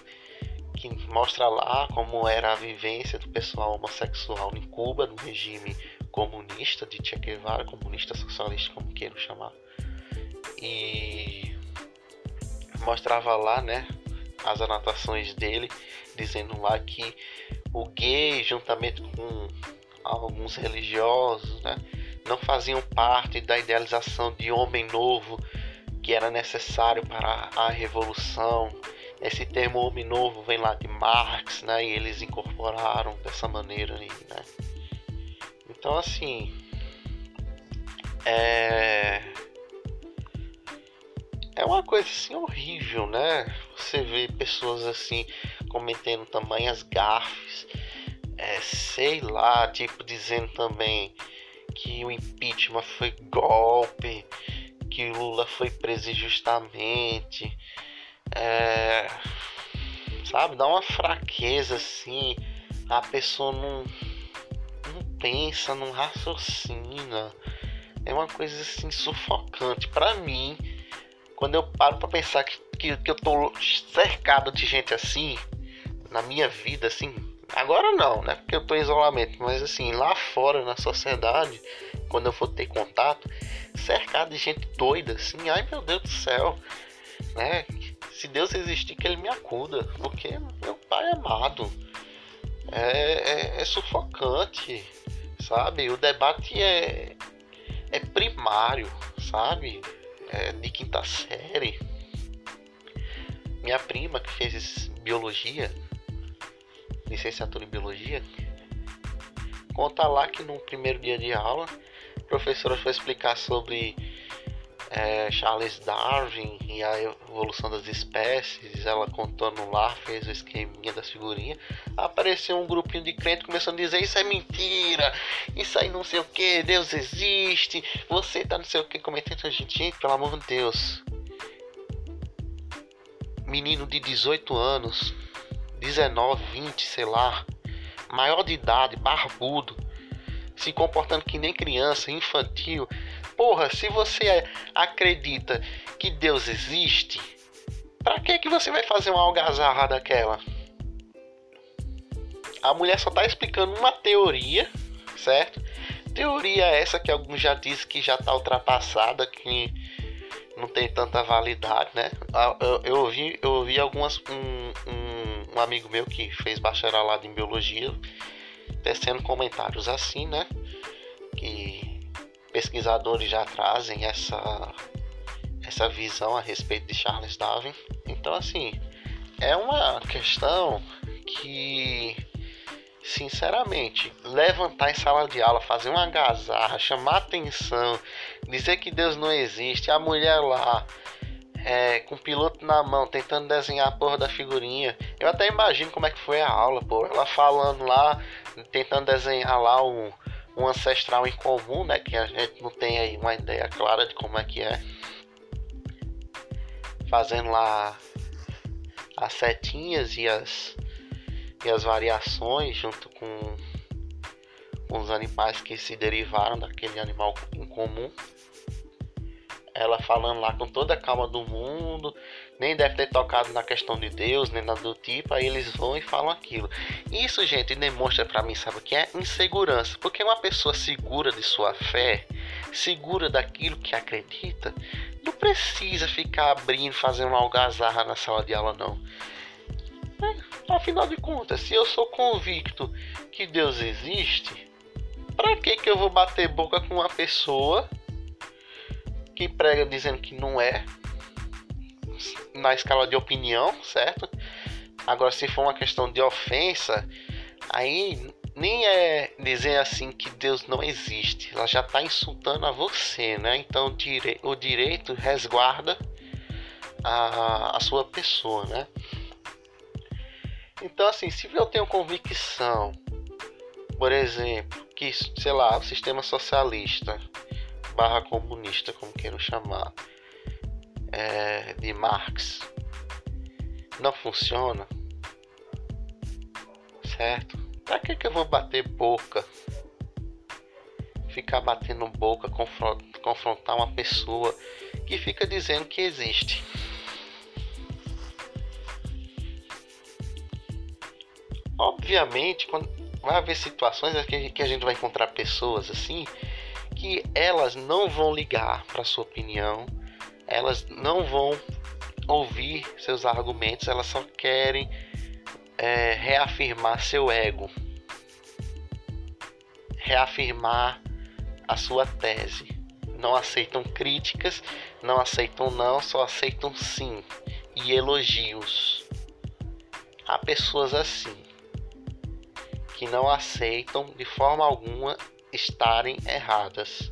que 0.77 0.89
mostra 1.07 1.47
lá 1.49 1.87
como 1.93 2.27
era 2.27 2.53
a 2.53 2.55
vivência 2.55 3.19
do 3.19 3.27
pessoal 3.29 3.75
homossexual 3.75 4.51
em 4.55 4.63
Cuba, 4.63 5.05
no 5.05 5.15
regime 5.15 5.75
comunista 6.11 6.85
de 6.85 6.99
Che 7.03 7.17
Guevara, 7.17 7.65
comunista 7.65 8.15
socialista, 8.15 8.73
como 8.73 8.93
queiram 8.93 9.17
chamar. 9.17 9.51
E 10.61 11.53
mostrava 12.85 13.35
lá, 13.35 13.61
né, 13.61 13.85
as 14.45 14.61
anotações 14.61 15.33
dele 15.33 15.67
dizendo 16.15 16.59
lá 16.61 16.77
que 16.79 17.15
o 17.73 17.85
gay, 17.89 18.43
juntamente 18.43 19.01
com 19.01 19.47
alguns 20.03 20.55
religiosos, 20.55 21.61
né, 21.61 21.75
não 22.27 22.37
faziam 22.37 22.81
parte 22.81 23.41
da 23.41 23.57
idealização 23.57 24.33
de 24.33 24.51
homem 24.51 24.85
novo 24.87 25.39
que 26.01 26.13
era 26.13 26.29
necessário 26.29 27.05
para 27.05 27.49
a 27.55 27.69
revolução. 27.69 28.69
Esse 29.19 29.45
termo 29.45 29.79
homem 29.79 30.03
novo 30.05 30.43
vem 30.43 30.57
lá 30.57 30.75
de 30.75 30.87
Marx, 30.87 31.63
né, 31.63 31.83
e 31.83 31.89
eles 31.89 32.21
incorporaram 32.21 33.17
dessa 33.23 33.47
maneira 33.47 33.97
né. 33.97 34.43
Então 35.69 35.97
assim, 35.97 36.53
é 38.25 39.21
é 41.55 41.63
uma 41.63 41.81
coisa 41.81 42.07
assim 42.07 42.35
horrível, 42.35 43.07
né? 43.07 43.45
Você 43.77 44.03
vê 44.03 44.27
pessoas 44.27 44.85
assim 44.85 45.25
cometendo 45.75 46.25
tamanhas 46.25 46.83
gafes, 46.83 47.67
é, 48.37 48.61
sei 48.61 49.19
lá, 49.19 49.67
tipo 49.67 50.05
dizendo 50.05 50.47
também 50.53 51.13
que 51.75 52.05
o 52.05 52.09
impeachment 52.09 52.81
foi 52.81 53.11
golpe, 53.23 54.25
que 54.89 55.09
Lula 55.09 55.45
foi 55.45 55.69
preso 55.69 56.09
injustamente, 56.09 57.51
é, 58.33 59.07
sabe, 60.23 60.55
dá 60.55 60.65
uma 60.65 60.81
fraqueza 60.81 61.75
assim, 61.75 62.37
a 62.89 63.01
pessoa 63.01 63.51
não, 63.51 63.83
não 64.93 65.03
pensa, 65.19 65.75
não 65.75 65.91
raciocina, 65.91 67.35
é 68.05 68.13
uma 68.13 68.27
coisa 68.27 68.61
assim 68.61 68.89
sufocante 68.91 69.89
para 69.89 70.15
mim. 70.15 70.57
Quando 71.35 71.55
eu 71.55 71.63
paro 71.63 71.97
para 71.97 72.07
pensar 72.07 72.45
que, 72.45 72.57
que, 72.79 72.95
que 72.95 73.11
eu 73.11 73.15
tô 73.15 73.51
cercado 73.93 74.53
de 74.53 74.65
gente 74.65 74.93
assim, 74.93 75.37
na 76.15 76.21
minha 76.21 76.47
vida, 76.47 76.87
assim, 76.87 77.13
Agora 77.53 77.91
não, 77.91 78.23
né? 78.23 78.35
Porque 78.35 78.55
eu 78.55 78.65
tô 78.65 78.75
em 78.75 78.81
isolamento, 78.81 79.37
mas 79.39 79.61
assim, 79.61 79.91
lá 79.91 80.15
fora 80.15 80.65
na 80.65 80.75
sociedade, 80.75 81.61
quando 82.09 82.25
eu 82.25 82.33
for 82.33 82.47
ter 82.47 82.65
contato, 82.65 83.29
cercado 83.75 84.31
de 84.31 84.37
gente 84.37 84.67
doida, 84.77 85.13
assim, 85.13 85.49
ai 85.49 85.67
meu 85.69 85.81
Deus 85.81 86.01
do 86.01 86.09
céu, 86.09 86.57
né? 87.35 87.65
Se 88.11 88.27
Deus 88.27 88.53
existir, 88.53 88.95
que 88.95 89.07
Ele 89.07 89.17
me 89.17 89.29
acuda, 89.29 89.83
porque 89.97 90.39
meu 90.61 90.73
Pai 90.89 91.11
amado 91.11 91.71
é, 92.71 93.57
é, 93.57 93.61
é 93.61 93.65
sufocante, 93.65 94.83
sabe? 95.39 95.89
O 95.89 95.97
debate 95.97 96.59
é, 96.59 97.15
é 97.91 97.99
primário, 97.99 98.91
sabe? 99.31 99.81
É 100.29 100.51
de 100.51 100.69
quinta 100.71 101.03
série. 101.03 101.79
Minha 103.61 103.79
prima 103.79 104.19
que 104.19 104.31
fez 104.31 104.87
biologia, 105.03 105.71
licenciatura 107.07 107.65
em 107.65 107.67
biologia, 107.67 108.21
conta 109.73 110.07
lá 110.07 110.27
que 110.27 110.43
no 110.43 110.57
primeiro 110.59 110.99
dia 110.99 111.17
de 111.17 111.33
aula, 111.33 111.65
a 112.17 112.23
professora 112.23 112.77
foi 112.77 112.91
explicar 112.91 113.37
sobre 113.37 113.95
é, 114.89 115.29
Charles 115.31 115.79
Darwin 115.79 116.57
e 116.67 116.83
a 116.83 117.01
evolução 117.01 117.69
das 117.69 117.87
espécies, 117.87 118.85
ela 118.85 119.07
contando 119.09 119.69
lá, 119.69 119.95
fez 120.05 120.27
o 120.27 120.31
esqueminha 120.31 120.93
das 120.93 121.09
figurinhas, 121.09 121.57
apareceu 121.97 122.59
um 122.59 122.67
grupinho 122.67 123.03
de 123.03 123.13
crente 123.13 123.43
começando 123.43 123.75
a 123.75 123.83
dizer 123.83 124.01
isso 124.01 124.17
é 124.17 124.23
mentira, 124.23 125.13
isso 125.55 125.77
aí 125.79 125.89
não 125.89 126.03
sei 126.03 126.19
o 126.19 126.23
que, 126.23 126.63
Deus 126.63 126.93
existe, 126.93 127.83
você 128.09 128.45
tá 128.45 128.57
não 128.57 128.65
sei 128.65 128.79
o 128.81 128.85
que, 128.85 128.99
cometendo 128.99 129.49
gente, 129.51 129.77
gente, 129.77 129.99
pelo 129.99 130.13
amor 130.13 130.39
de 130.39 130.47
Deus. 130.47 131.03
Menino 133.45 133.85
de 133.85 133.99
18 133.99 134.55
anos, 134.55 135.13
19, 135.79 136.43
20, 136.51 136.81
sei 136.85 137.05
lá, 137.05 137.45
maior 138.11 138.43
de 138.43 138.53
idade, 138.53 138.95
barbudo, 138.95 139.75
se 140.55 140.71
comportando 140.71 141.25
que 141.25 141.37
nem 141.37 141.53
criança, 141.53 142.11
infantil, 142.11 142.87
Porra, 143.35 143.69
se 143.69 143.89
você 143.89 144.45
acredita 144.73 145.61
que 145.99 146.09
Deus 146.09 146.47
existe, 146.47 147.19
para 148.01 148.19
que 148.19 148.39
que 148.39 148.49
você 148.49 148.71
vai 148.71 148.83
fazer 148.83 149.11
uma 149.11 149.21
algazarra 149.21 149.87
daquela? 149.87 150.39
A 152.61 152.73
mulher 152.73 152.97
só 152.99 153.11
tá 153.11 153.25
explicando 153.25 153.77
uma 153.77 153.91
teoria, 153.91 154.69
certo? 155.17 155.61
Teoria 156.13 156.65
essa 156.65 156.99
que 156.99 157.11
alguns 157.11 157.41
já 157.41 157.53
dizem 157.53 157.87
que 157.87 158.01
já 158.01 158.17
tá 158.17 158.33
ultrapassada, 158.33 159.27
que 159.27 159.73
não 160.57 160.67
tem 160.67 160.87
tanta 160.87 161.23
validade, 161.23 161.89
né? 161.93 162.11
Ah, 162.33 162.55
eu, 162.59 162.81
eu 162.83 162.95
ouvi, 163.01 163.37
eu 163.41 163.51
ouvi 163.51 163.79
algumas 163.79 164.17
um, 164.29 164.89
um, 164.89 165.57
um 165.57 165.59
amigo 165.59 165.89
meu 165.89 166.05
que 166.05 166.31
fez 166.31 166.59
bacharelado 166.59 167.25
em 167.25 167.33
biologia 167.33 167.93
tecendo 168.85 169.23
comentários 169.23 169.89
assim, 169.89 170.27
né? 170.27 170.47
Que 171.35 172.07
pesquisadores 172.53 173.27
já 173.27 173.43
trazem 173.43 174.05
essa, 174.05 174.73
essa 175.65 175.89
visão 175.89 176.37
a 176.37 176.41
respeito 176.41 176.85
de 176.85 176.93
Charles 176.93 177.35
Darwin. 177.35 177.73
Então, 178.07 178.35
assim, 178.35 178.79
é 179.41 179.55
uma 179.57 179.99
questão 180.01 180.81
que, 181.25 182.15
sinceramente, 183.03 184.13
levantar 184.23 184.91
em 184.91 184.93
sala 184.93 185.27
de 185.27 185.41
aula, 185.41 185.59
fazer 185.61 185.89
uma 185.89 186.05
gazarra, 186.05 186.77
chamar 186.77 187.17
atenção, 187.17 187.99
dizer 188.49 188.77
que 188.77 188.91
Deus 188.91 189.15
não 189.17 189.31
existe, 189.31 189.91
a 189.91 189.99
mulher 189.99 190.39
lá. 190.39 190.85
É, 191.67 192.01
com 192.01 192.13
o 192.13 192.19
piloto 192.19 192.63
na 192.63 192.83
mão, 192.83 193.07
tentando 193.07 193.47
desenhar 193.47 193.87
a 193.87 193.91
porra 193.91 194.19
da 194.19 194.29
figurinha. 194.29 194.95
Eu 195.19 195.27
até 195.27 195.47
imagino 195.47 195.89
como 195.89 196.05
é 196.05 196.11
que 196.11 196.19
foi 196.19 196.39
a 196.39 196.47
aula, 196.47 196.79
pô. 196.79 197.07
Ela 197.07 197.25
falando 197.25 197.83
lá, 197.83 198.21
tentando 198.71 199.11
desenhar 199.11 199.59
lá 199.59 199.83
um, 199.83 200.11
um 200.55 200.67
ancestral 200.67 201.25
em 201.25 201.31
comum, 201.31 201.83
né? 201.83 201.97
Que 201.97 202.15
a 202.15 202.27
gente 202.27 202.61
não 202.61 202.69
tem 202.69 202.99
aí 202.99 203.17
uma 203.17 203.33
ideia 203.33 203.67
clara 203.67 204.05
de 204.05 204.13
como 204.13 204.37
é 204.37 204.43
que 204.43 204.61
é. 204.61 204.79
Fazendo 207.09 207.49
lá 207.49 207.97
as 209.17 209.33
setinhas 209.33 210.15
e 210.17 210.27
as, 210.27 210.75
e 211.65 211.69
as 211.69 211.83
variações 211.83 212.77
junto 212.77 213.09
com, 213.09 213.55
com 214.87 214.99
os 214.99 215.09
animais 215.09 215.61
que 215.61 215.77
se 215.77 215.95
derivaram 215.95 216.59
daquele 216.59 216.99
animal 216.99 217.33
em 217.53 217.65
comum 217.65 218.11
ela 219.75 219.99
falando 219.99 220.39
lá 220.39 220.53
com 220.53 220.65
toda 220.65 220.93
a 220.93 220.97
calma 220.97 221.27
do 221.27 221.45
mundo, 221.45 222.15
nem 222.57 222.77
deve 222.77 222.95
ter 222.95 223.07
tocado 223.07 223.51
na 223.51 223.61
questão 223.61 223.99
de 223.99 224.09
Deus, 224.09 224.49
nem 224.49 224.63
nada 224.63 224.79
do 224.79 224.95
tipo, 224.95 225.33
aí 225.33 225.45
eles 225.45 225.75
vão 225.75 225.97
e 225.97 226.01
falam 226.01 226.29
aquilo. 226.29 226.69
Isso, 227.11 227.45
gente, 227.45 227.75
demonstra 227.75 228.25
para 228.25 228.41
mim, 228.41 228.55
sabe 228.55 228.77
o 228.77 228.81
que 228.81 228.95
é? 228.95 229.09
Insegurança, 229.13 229.97
porque 229.99 230.23
uma 230.23 230.37
pessoa 230.37 230.73
segura 230.73 231.29
de 231.29 231.43
sua 231.43 231.73
fé, 231.73 232.25
segura 232.71 233.29
daquilo 233.29 233.75
que 233.77 233.93
acredita, 233.93 234.73
não 235.23 235.33
precisa 235.33 236.07
ficar 236.07 236.51
abrindo, 236.51 236.93
fazendo 236.93 237.27
uma 237.27 237.39
algazarra 237.39 238.05
na 238.05 238.15
sala 238.15 238.45
de 238.45 238.53
aula, 238.53 238.73
não. 238.73 238.97
É, 240.23 240.73
afinal 240.73 241.05
de 241.05 241.17
contas, 241.17 241.59
se 241.59 241.73
eu 241.73 241.85
sou 241.85 242.05
convicto 242.07 242.89
que 243.29 243.45
Deus 243.45 243.81
existe, 243.81 244.71
para 245.35 245.57
que 245.57 245.75
que 245.75 245.89
eu 245.89 245.97
vou 245.97 246.09
bater 246.09 246.47
boca 246.47 246.79
com 246.79 246.95
uma 246.95 247.09
pessoa 247.09 247.89
que 249.35 249.49
prega 249.49 249.85
dizendo 249.85 250.19
que 250.19 250.33
não 250.35 250.59
é 250.59 250.85
na 252.53 252.73
escala 252.73 253.05
de 253.05 253.15
opinião, 253.15 253.73
certo? 253.83 254.29
Agora, 255.05 255.31
se 255.31 255.47
for 255.47 255.63
uma 255.63 255.73
questão 255.73 256.11
de 256.11 256.21
ofensa, 256.21 257.07
aí 257.69 258.33
nem 258.55 258.85
é 258.85 259.33
dizer 259.37 259.77
assim 259.77 260.11
que 260.11 260.29
Deus 260.29 260.65
não 260.65 260.81
existe, 260.81 261.53
ela 261.53 261.67
já 261.67 261.81
está 261.81 262.01
insultando 262.01 262.65
a 262.65 262.71
você, 262.71 263.37
né? 263.37 263.57
Então 263.57 263.95
o 264.41 264.55
direito 264.55 265.13
resguarda 265.13 265.97
a, 267.03 267.77
a 267.77 267.79
sua 267.79 268.05
pessoa, 268.05 268.65
né? 268.65 268.87
Então, 270.81 271.07
assim, 271.07 271.29
se 271.29 271.49
eu 271.53 271.65
tenho 271.65 271.87
convicção, 271.87 272.91
por 273.97 274.11
exemplo, 274.11 274.85
que, 274.95 275.11
sei 275.13 275.51
lá, 275.51 275.77
o 275.77 275.83
sistema 275.83 276.21
socialista 276.21 277.19
barra 277.95 278.21
comunista, 278.21 278.93
como 278.93 279.13
queiram 279.13 279.39
chamar, 279.39 279.93
é, 281.11 281.73
de 281.75 281.93
Marx, 281.93 282.59
não 283.99 284.11
funciona, 284.11 284.85
certo? 287.17 287.57
Pra 287.85 287.99
que, 287.99 288.15
que 288.15 288.27
eu 288.27 288.31
vou 288.31 288.45
bater 288.45 288.87
boca? 288.87 289.45
Ficar 291.29 291.61
batendo 291.61 292.07
boca, 292.07 292.49
confrontar 293.21 293.75
uma 293.75 293.91
pessoa 293.93 294.53
que 295.05 295.17
fica 295.17 295.45
dizendo 295.45 295.85
que 295.85 296.01
existe. 296.01 296.63
Obviamente, 301.77 302.67
quando 302.67 302.89
vai 303.21 303.35
haver 303.35 303.55
situações 303.55 304.15
que 304.25 304.61
a 304.61 304.67
gente 304.67 304.85
vai 304.85 304.93
encontrar 304.93 305.27
pessoas 305.27 305.89
assim 305.89 306.25
que 306.95 307.23
elas 307.35 307.75
não 307.75 308.09
vão 308.09 308.33
ligar 308.33 308.85
para 308.85 309.03
sua 309.03 309.23
opinião, 309.23 309.85
elas 310.47 310.85
não 310.89 311.23
vão 311.25 311.59
ouvir 312.27 312.85
seus 312.97 313.25
argumentos, 313.25 313.87
elas 313.87 314.07
só 314.07 314.23
querem 314.37 314.89
é, 315.77 316.13
reafirmar 316.13 317.01
seu 317.01 317.29
ego, 317.29 317.69
reafirmar 319.97 321.01
a 321.67 321.77
sua 321.77 322.05
tese. 322.05 322.73
Não 323.19 323.35
aceitam 323.35 323.83
críticas, 323.83 324.61
não 325.01 325.19
aceitam 325.19 325.71
não, 325.71 326.01
só 326.01 326.23
aceitam 326.23 326.75
sim 326.75 327.23
e 327.75 327.91
elogios. 327.91 329.03
Há 330.27 330.37
pessoas 330.39 330.93
assim 330.93 331.35
que 332.95 333.07
não 333.07 333.29
aceitam 333.29 334.05
de 334.17 334.25
forma 334.25 334.65
alguma 334.65 335.17
estarem 335.55 336.17
erradas. 336.27 337.11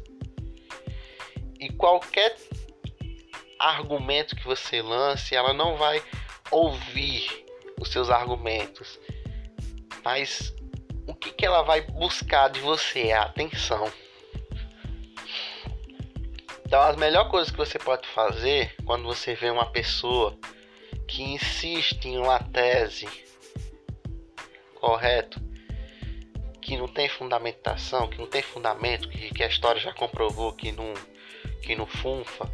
E 1.59 1.69
qualquer 1.69 2.35
argumento 3.57 4.35
que 4.35 4.43
você 4.43 4.81
lance, 4.81 5.35
ela 5.35 5.53
não 5.53 5.77
vai 5.77 6.03
ouvir 6.51 7.45
os 7.79 7.89
seus 7.89 8.09
argumentos. 8.09 8.99
Mas 10.03 10.53
o 11.07 11.13
que, 11.13 11.31
que 11.31 11.45
ela 11.45 11.61
vai 11.63 11.81
buscar 11.81 12.49
de 12.49 12.59
você 12.59 13.07
é 13.07 13.17
atenção. 13.17 13.91
Então, 16.65 16.81
as 16.81 16.95
melhores 16.95 17.29
coisas 17.29 17.51
que 17.51 17.57
você 17.57 17.77
pode 17.77 18.07
fazer 18.07 18.75
quando 18.85 19.03
você 19.03 19.35
vê 19.35 19.49
uma 19.49 19.71
pessoa 19.71 20.37
que 21.07 21.21
insiste 21.21 22.05
em 22.05 22.17
uma 22.17 22.39
tese, 22.39 23.07
correto? 24.75 25.39
Que 26.63 26.77
não 26.77 26.87
tem 26.87 27.09
fundamentação, 27.09 28.07
que 28.07 28.17
não 28.17 28.27
tem 28.27 28.41
fundamento, 28.41 29.09
que, 29.09 29.33
que 29.33 29.43
a 29.43 29.47
história 29.47 29.81
já 29.81 29.93
comprovou 29.93 30.53
que 30.53 30.71
não, 30.71 30.93
que 31.61 31.75
não 31.75 31.85
funfa, 31.85 32.49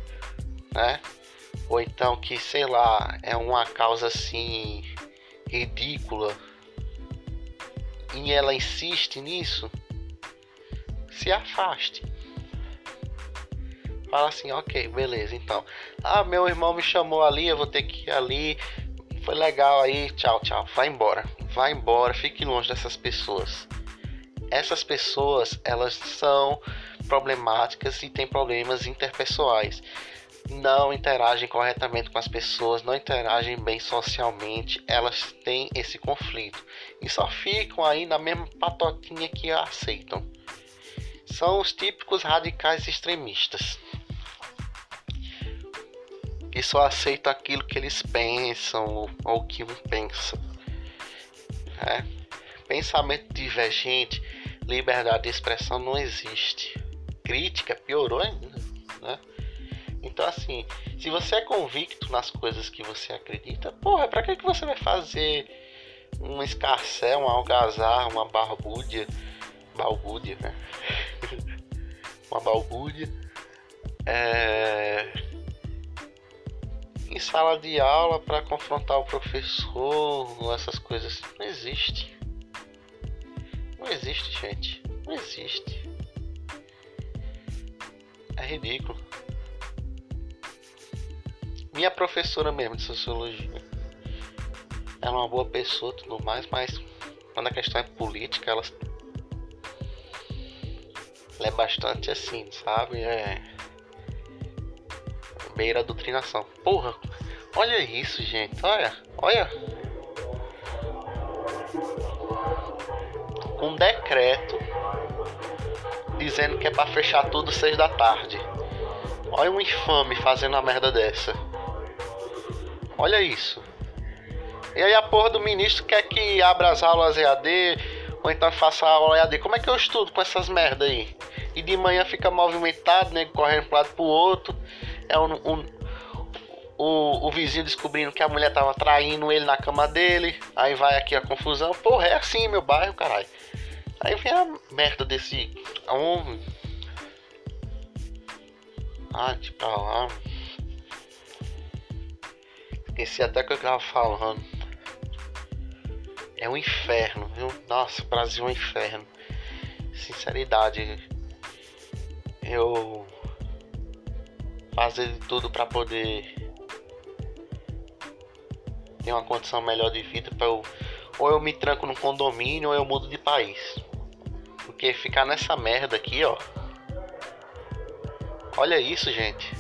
né? 0.74 1.00
Ou 1.70 1.80
então 1.80 2.18
que, 2.18 2.38
sei 2.38 2.66
lá, 2.66 3.18
é 3.22 3.38
uma 3.38 3.66
causa 3.66 4.08
assim 4.08 4.84
ridícula, 5.48 6.36
e 8.16 8.32
ela 8.32 8.54
insiste 8.54 9.22
nisso, 9.22 9.70
se 11.12 11.32
afaste. 11.32 12.04
Fala 14.10 14.30
assim, 14.30 14.52
ok, 14.52 14.88
beleza, 14.88 15.36
então. 15.36 15.64
Ah, 16.04 16.24
meu 16.24 16.48
irmão 16.48 16.74
me 16.74 16.82
chamou 16.82 17.24
ali, 17.24 17.48
eu 17.48 17.58
vou 17.58 17.68
ter 17.68 17.84
que 17.84 18.10
ir 18.10 18.12
ali. 18.12 18.58
Foi 19.24 19.36
legal 19.36 19.82
aí, 19.82 20.10
tchau, 20.12 20.40
tchau. 20.42 20.66
Vai 20.76 20.88
embora, 20.88 21.24
vai 21.54 21.72
embora, 21.72 22.14
fique 22.16 22.44
longe 22.44 22.70
dessas 22.70 22.98
pessoas. 22.98 23.68
Essas 24.52 24.84
pessoas, 24.84 25.60
elas 25.64 25.94
são 25.94 26.62
problemáticas 27.08 28.02
e 28.04 28.10
têm 28.10 28.28
problemas 28.28 28.86
interpessoais. 28.88 29.82
Não 30.50 30.92
interagem 30.92 31.48
corretamente 31.48 32.10
com 32.10 32.18
as 32.18 32.28
pessoas, 32.28 32.82
não 32.82 32.96
interagem 32.96 33.58
bem 33.58 33.80
socialmente, 33.80 34.84
elas 34.88 35.32
têm 35.44 35.70
esse 35.76 35.98
conflito 35.98 36.64
e 37.02 37.10
só 37.10 37.28
ficam 37.28 37.86
aí 37.86 38.06
na 38.06 38.18
mesma 38.18 38.48
patotinha 38.60 39.28
que 39.28 39.52
aceitam. 39.52 40.26
São 41.26 41.60
os 41.60 41.72
típicos 41.72 42.24
radicais 42.24 42.88
extremistas 42.88 43.78
que 46.52 46.64
só 46.64 46.86
aceitam 46.86 47.32
aquilo 47.32 47.66
que 47.66 47.78
eles 47.78 48.02
pensam 48.02 48.86
ou, 48.86 49.10
ou 49.24 49.46
que 49.46 49.64
um 49.64 49.76
pensa. 49.90 50.38
É. 51.86 52.04
Pensamento 52.68 53.34
divergente, 53.34 54.22
liberdade 54.70 55.24
de 55.24 55.30
expressão 55.30 55.80
não 55.80 55.98
existe. 55.98 56.80
Crítica 57.24 57.76
piorou 57.76 58.22
ainda, 58.22 58.56
né? 59.02 59.20
Então 60.02 60.26
assim, 60.26 60.66
se 61.00 61.10
você 61.10 61.36
é 61.36 61.42
convicto 61.42 62.12
nas 62.12 62.30
coisas 62.30 62.70
que 62.70 62.84
você 62.84 63.14
acredita, 63.14 63.72
porra, 63.72 64.08
pra 64.08 64.24
que, 64.24 64.36
que 64.36 64.44
você 64.44 64.66
vai 64.66 64.78
fazer 64.78 65.50
um 66.22 66.42
escarcel, 66.42 67.20
um 67.20 67.30
algazar, 67.30 68.08
uma 68.10 68.26
barbúdia, 68.26 69.08
balbúdia, 69.76 70.38
né? 70.42 70.56
uma 72.32 72.40
balbúdia, 72.40 73.10
é 74.06 75.12
em 77.10 77.20
sala 77.20 77.58
de 77.58 77.80
aula 77.80 78.20
para 78.20 78.42
confrontar 78.44 79.00
o 79.00 79.04
professor, 79.04 80.54
essas 80.54 80.78
coisas. 80.78 81.22
Não 81.40 81.46
existe. 81.46 82.19
Não 83.80 83.88
existe, 83.88 84.40
gente. 84.40 84.84
Não 85.06 85.14
existe. 85.14 85.90
É 88.38 88.46
ridículo. 88.46 89.00
Minha 91.74 91.90
professora 91.90 92.52
mesmo 92.52 92.76
de 92.76 92.84
sociologia. 92.84 93.62
Ela 95.02 95.16
é 95.16 95.20
uma 95.20 95.28
boa 95.28 95.46
pessoa 95.46 95.94
tudo 95.94 96.24
mais, 96.24 96.46
mas 96.48 96.78
quando 97.34 97.48
a 97.48 97.52
questão 97.52 97.80
é 97.80 97.84
política, 97.84 98.52
ela, 98.52 98.62
ela 101.40 101.48
é 101.48 101.52
bastante 101.52 102.12
assim, 102.12 102.52
sabe? 102.52 103.00
É 103.00 103.42
beira 105.56 105.82
a 105.82 105.84
doutrinação. 105.84 106.46
Porra, 106.64 106.96
olha 107.56 107.80
isso, 107.80 108.24
gente. 108.24 108.66
Olha, 108.66 108.96
olha. 109.18 109.50
Um 113.62 113.76
decreto 113.76 114.58
dizendo 116.18 116.58
que 116.58 116.68
é 116.68 116.72
para 116.72 116.88
fechar 116.88 117.30
tudo 117.30 117.52
seis 117.52 117.78
da 117.78 117.90
tarde. 117.90 118.40
Olha 119.32 119.52
um 119.52 119.62
infame 119.62 120.16
fazendo 120.16 120.56
a 120.56 120.62
merda 120.62 120.92
dessa. 120.92 121.34
Olha 122.98 123.22
isso. 123.22 123.62
E 124.76 124.82
aí 124.82 124.94
a 124.94 125.02
porra 125.02 125.30
do 125.30 125.40
ministro 125.40 125.86
quer 125.86 126.04
que 126.04 126.42
abra 126.42 126.70
as 126.70 126.84
aulas 126.84 127.18
EAD 127.18 127.78
ou 128.22 128.30
então 128.30 128.52
faça 128.52 128.86
a 128.86 128.90
aula 128.90 129.18
EAD. 129.18 129.40
Como 129.40 129.56
é 129.56 129.60
que 129.60 129.70
eu 129.70 129.76
estudo 129.76 130.12
com 130.12 130.22
essas 130.22 130.50
merda 130.50 130.86
aí? 130.86 131.16
E 131.56 131.62
de 131.62 131.76
manhã 131.78 132.06
fica 132.06 132.30
movimentado, 132.30 133.12
né, 133.12 133.26
correndo 133.26 133.66
pro 133.66 133.78
lado 133.78 133.90
pro 133.96 134.04
outro 134.04 134.56
é 135.10 135.18
um, 135.18 135.34
um, 135.34 135.66
o, 136.78 137.28
o 137.28 137.32
vizinho 137.32 137.66
descobrindo 137.66 138.12
que 138.12 138.22
a 138.22 138.30
mulher 138.30 138.54
tava 138.54 138.74
traindo 138.76 139.32
ele 139.32 139.44
na 139.44 139.58
cama 139.58 139.88
dele. 139.88 140.40
Aí 140.56 140.76
vai 140.76 140.96
aqui 140.96 141.16
a 141.16 141.22
confusão. 141.22 141.72
Porra, 141.74 142.08
é 142.08 142.14
assim 142.14 142.48
meu 142.48 142.62
bairro, 142.62 142.94
caralho. 142.94 143.26
Aí 144.02 144.16
vem 144.16 144.32
a 144.32 144.46
merda 144.72 145.04
desse 145.04 145.54
homem. 145.88 146.40
Ah, 149.14 149.34
de 149.34 149.52
pra 149.52 149.68
lá. 149.68 150.08
Esqueci 152.88 153.22
até 153.22 153.44
que 153.44 153.54
eu 153.54 153.58
tava 153.58 153.80
falando. 153.80 154.42
É 156.38 156.48
um 156.48 156.56
inferno, 156.56 157.28
viu? 157.36 157.48
Nossa, 157.68 158.04
Brasil 158.06 158.46
é 158.46 158.48
um 158.48 158.52
inferno. 158.52 159.06
Sinceridade. 159.94 161.10
Eu 162.42 163.06
fazer 164.74 165.08
de 165.08 165.20
tudo 165.28 165.50
para 165.50 165.66
poder 165.66 166.36
ter 169.04 169.12
uma 169.12 169.24
condição 169.24 169.62
melhor 169.62 169.92
de 169.92 170.02
vida 170.04 170.32
para 170.38 170.48
eu 170.48 170.64
ou 171.18 171.30
eu 171.30 171.40
me 171.42 171.52
tranco 171.52 171.86
no 171.86 171.96
condomínio 171.96 172.70
ou 172.70 172.76
eu 172.76 172.86
mudo 172.86 173.10
de 173.10 173.18
país. 173.18 173.60
Porque 174.70 174.94
ficar 174.94 175.26
nessa 175.26 175.58
merda 175.58 175.96
aqui, 175.96 176.24
ó. 176.24 176.38
Olha 178.56 178.80
isso, 178.80 179.12
gente. 179.12 179.54